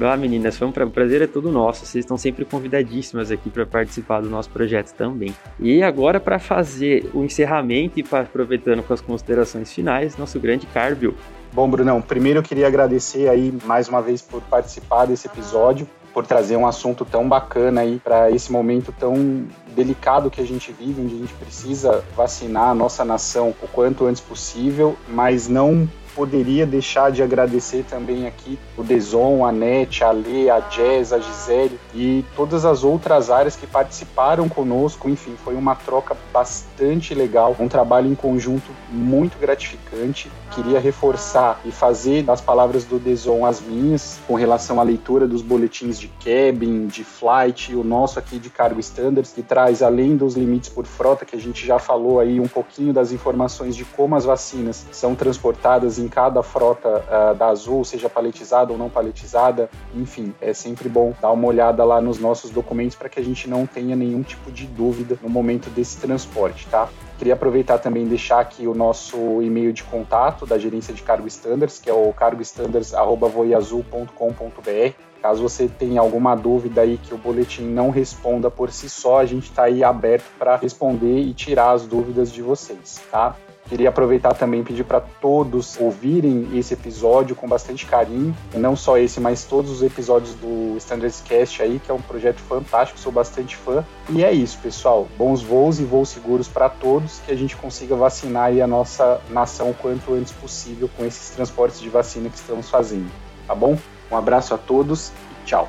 Ah, 0.00 0.16
meninas, 0.16 0.56
foi 0.56 0.68
um 0.68 0.72
prazer, 0.72 1.22
é 1.22 1.26
todo 1.26 1.50
nosso. 1.50 1.86
Vocês 1.86 2.04
estão 2.04 2.16
sempre 2.28 2.44
convidadíssimas 2.44 3.30
aqui 3.30 3.48
para 3.48 3.64
participar 3.64 4.20
do 4.20 4.28
nosso 4.28 4.50
projeto 4.50 4.92
também. 4.92 5.34
E 5.58 5.82
agora, 5.82 6.20
para 6.20 6.38
fazer 6.38 7.10
o 7.14 7.24
encerramento 7.24 7.98
e 7.98 8.04
aproveitando 8.10 8.82
com 8.82 8.92
as 8.92 9.00
considerações 9.00 9.72
finais, 9.72 10.16
nosso 10.16 10.38
grande 10.38 10.66
Carbio. 10.66 11.14
Bom, 11.52 11.68
Brunão, 11.70 12.02
primeiro 12.02 12.40
eu 12.40 12.42
queria 12.42 12.66
agradecer 12.66 13.28
aí 13.28 13.56
mais 13.64 13.88
uma 13.88 14.02
vez 14.02 14.20
por 14.20 14.42
participar 14.42 15.06
desse 15.06 15.26
episódio, 15.26 15.88
por 16.12 16.26
trazer 16.26 16.56
um 16.56 16.66
assunto 16.66 17.06
tão 17.06 17.26
bacana 17.26 17.80
aí 17.80 17.98
para 17.98 18.30
esse 18.30 18.52
momento 18.52 18.92
tão 18.92 19.46
delicado 19.74 20.30
que 20.30 20.40
a 20.42 20.46
gente 20.46 20.70
vive, 20.70 21.00
onde 21.00 21.14
a 21.14 21.18
gente 21.18 21.32
precisa 21.34 22.04
vacinar 22.14 22.68
a 22.68 22.74
nossa 22.74 23.04
nação 23.04 23.54
o 23.62 23.68
quanto 23.68 24.04
antes 24.04 24.20
possível, 24.20 24.96
mas 25.08 25.48
não 25.48 25.88
poderia 26.18 26.66
deixar 26.66 27.12
de 27.12 27.22
agradecer 27.22 27.84
também 27.88 28.26
aqui 28.26 28.58
o 28.76 28.82
Deson, 28.82 29.46
a 29.46 29.52
Net, 29.52 30.02
a 30.02 30.10
Lê, 30.10 30.50
a 30.50 30.58
Jazz, 30.58 31.12
a 31.12 31.20
Gisele 31.20 31.78
e 31.94 32.24
todas 32.34 32.64
as 32.64 32.82
outras 32.82 33.30
áreas 33.30 33.54
que 33.54 33.68
participaram 33.68 34.48
conosco. 34.48 35.08
Enfim, 35.08 35.36
foi 35.44 35.54
uma 35.54 35.76
troca 35.76 36.16
bastante 36.32 37.14
legal, 37.14 37.54
um 37.60 37.68
trabalho 37.68 38.10
em 38.10 38.16
conjunto 38.16 38.68
muito 38.90 39.38
gratificante. 39.38 40.28
Queria 40.50 40.80
reforçar 40.80 41.60
e 41.64 41.70
fazer 41.70 42.24
das 42.24 42.40
palavras 42.40 42.84
do 42.84 42.98
Deson 42.98 43.46
as 43.46 43.60
minhas 43.60 44.18
com 44.26 44.34
relação 44.34 44.80
à 44.80 44.82
leitura 44.82 45.24
dos 45.24 45.40
boletins 45.40 46.00
de 46.00 46.08
cabin, 46.08 46.88
de 46.88 47.04
flight, 47.04 47.76
o 47.76 47.84
nosso 47.84 48.18
aqui 48.18 48.40
de 48.40 48.50
cargo 48.50 48.80
standards, 48.80 49.32
que 49.32 49.42
traz 49.42 49.84
além 49.84 50.16
dos 50.16 50.34
limites 50.34 50.68
por 50.68 50.84
frota, 50.84 51.24
que 51.24 51.36
a 51.36 51.38
gente 51.38 51.64
já 51.64 51.78
falou 51.78 52.18
aí 52.18 52.40
um 52.40 52.48
pouquinho 52.48 52.92
das 52.92 53.12
informações 53.12 53.76
de 53.76 53.84
como 53.84 54.16
as 54.16 54.24
vacinas 54.24 54.84
são 54.90 55.14
transportadas 55.14 55.96
em 55.96 56.07
cada 56.08 56.42
frota 56.42 56.88
uh, 56.88 57.34
da 57.34 57.48
Azul, 57.48 57.84
seja 57.84 58.08
paletizada 58.08 58.72
ou 58.72 58.78
não 58.78 58.88
paletizada, 58.88 59.68
enfim, 59.94 60.34
é 60.40 60.52
sempre 60.52 60.88
bom 60.88 61.12
dar 61.20 61.32
uma 61.32 61.46
olhada 61.46 61.84
lá 61.84 62.00
nos 62.00 62.18
nossos 62.18 62.50
documentos 62.50 62.96
para 62.96 63.08
que 63.08 63.20
a 63.20 63.24
gente 63.24 63.48
não 63.48 63.66
tenha 63.66 63.94
nenhum 63.94 64.22
tipo 64.22 64.50
de 64.50 64.66
dúvida 64.66 65.18
no 65.22 65.28
momento 65.28 65.70
desse 65.70 65.98
transporte, 65.98 66.66
tá? 66.68 66.88
Queria 67.18 67.34
aproveitar 67.34 67.78
também 67.78 68.04
e 68.04 68.08
deixar 68.08 68.38
aqui 68.38 68.68
o 68.68 68.74
nosso 68.74 69.42
e-mail 69.42 69.72
de 69.72 69.82
contato 69.82 70.46
da 70.46 70.56
gerência 70.56 70.94
de 70.94 71.02
cargo 71.02 71.26
standards, 71.26 71.80
que 71.80 71.90
é 71.90 71.92
o 71.92 72.12
cargostandards@voiazul.com.br. 72.12 74.92
Caso 75.20 75.42
você 75.42 75.66
tenha 75.66 76.00
alguma 76.00 76.36
dúvida 76.36 76.82
aí 76.82 76.96
que 76.96 77.12
o 77.12 77.18
boletim 77.18 77.64
não 77.64 77.90
responda 77.90 78.48
por 78.48 78.70
si 78.70 78.88
só, 78.88 79.18
a 79.18 79.26
gente 79.26 79.50
está 79.50 79.64
aí 79.64 79.82
aberto 79.82 80.26
para 80.38 80.54
responder 80.54 81.18
e 81.18 81.34
tirar 81.34 81.72
as 81.72 81.84
dúvidas 81.86 82.30
de 82.30 82.40
vocês, 82.40 83.02
tá? 83.10 83.34
Queria 83.68 83.90
aproveitar 83.90 84.34
também 84.34 84.60
e 84.60 84.64
pedir 84.64 84.84
para 84.84 85.00
todos 85.00 85.78
ouvirem 85.78 86.48
esse 86.54 86.74
episódio 86.74 87.36
com 87.36 87.46
bastante 87.46 87.84
carinho. 87.84 88.34
Não 88.54 88.74
só 88.74 88.96
esse, 88.96 89.20
mas 89.20 89.44
todos 89.44 89.70
os 89.70 89.82
episódios 89.82 90.34
do 90.34 90.76
Standards 90.78 91.20
Cast 91.20 91.62
aí, 91.62 91.78
que 91.78 91.90
é 91.90 91.94
um 91.94 92.00
projeto 92.00 92.38
fantástico, 92.40 92.98
sou 92.98 93.12
bastante 93.12 93.56
fã. 93.56 93.84
E 94.08 94.24
é 94.24 94.32
isso, 94.32 94.58
pessoal. 94.58 95.06
Bons 95.18 95.42
voos 95.42 95.80
e 95.80 95.84
voos 95.84 96.08
seguros 96.08 96.48
para 96.48 96.68
todos, 96.68 97.20
que 97.26 97.32
a 97.32 97.36
gente 97.36 97.56
consiga 97.56 97.94
vacinar 97.94 98.44
aí 98.44 98.62
a 98.62 98.66
nossa 98.66 99.20
nação 99.30 99.70
o 99.70 99.74
quanto 99.74 100.14
antes 100.14 100.32
possível 100.32 100.88
com 100.96 101.04
esses 101.04 101.30
transportes 101.30 101.80
de 101.80 101.88
vacina 101.88 102.28
que 102.30 102.36
estamos 102.36 102.70
fazendo. 102.70 103.10
Tá 103.46 103.54
bom? 103.54 103.78
Um 104.10 104.16
abraço 104.16 104.54
a 104.54 104.58
todos 104.58 105.08
e 105.08 105.46
tchau. 105.46 105.68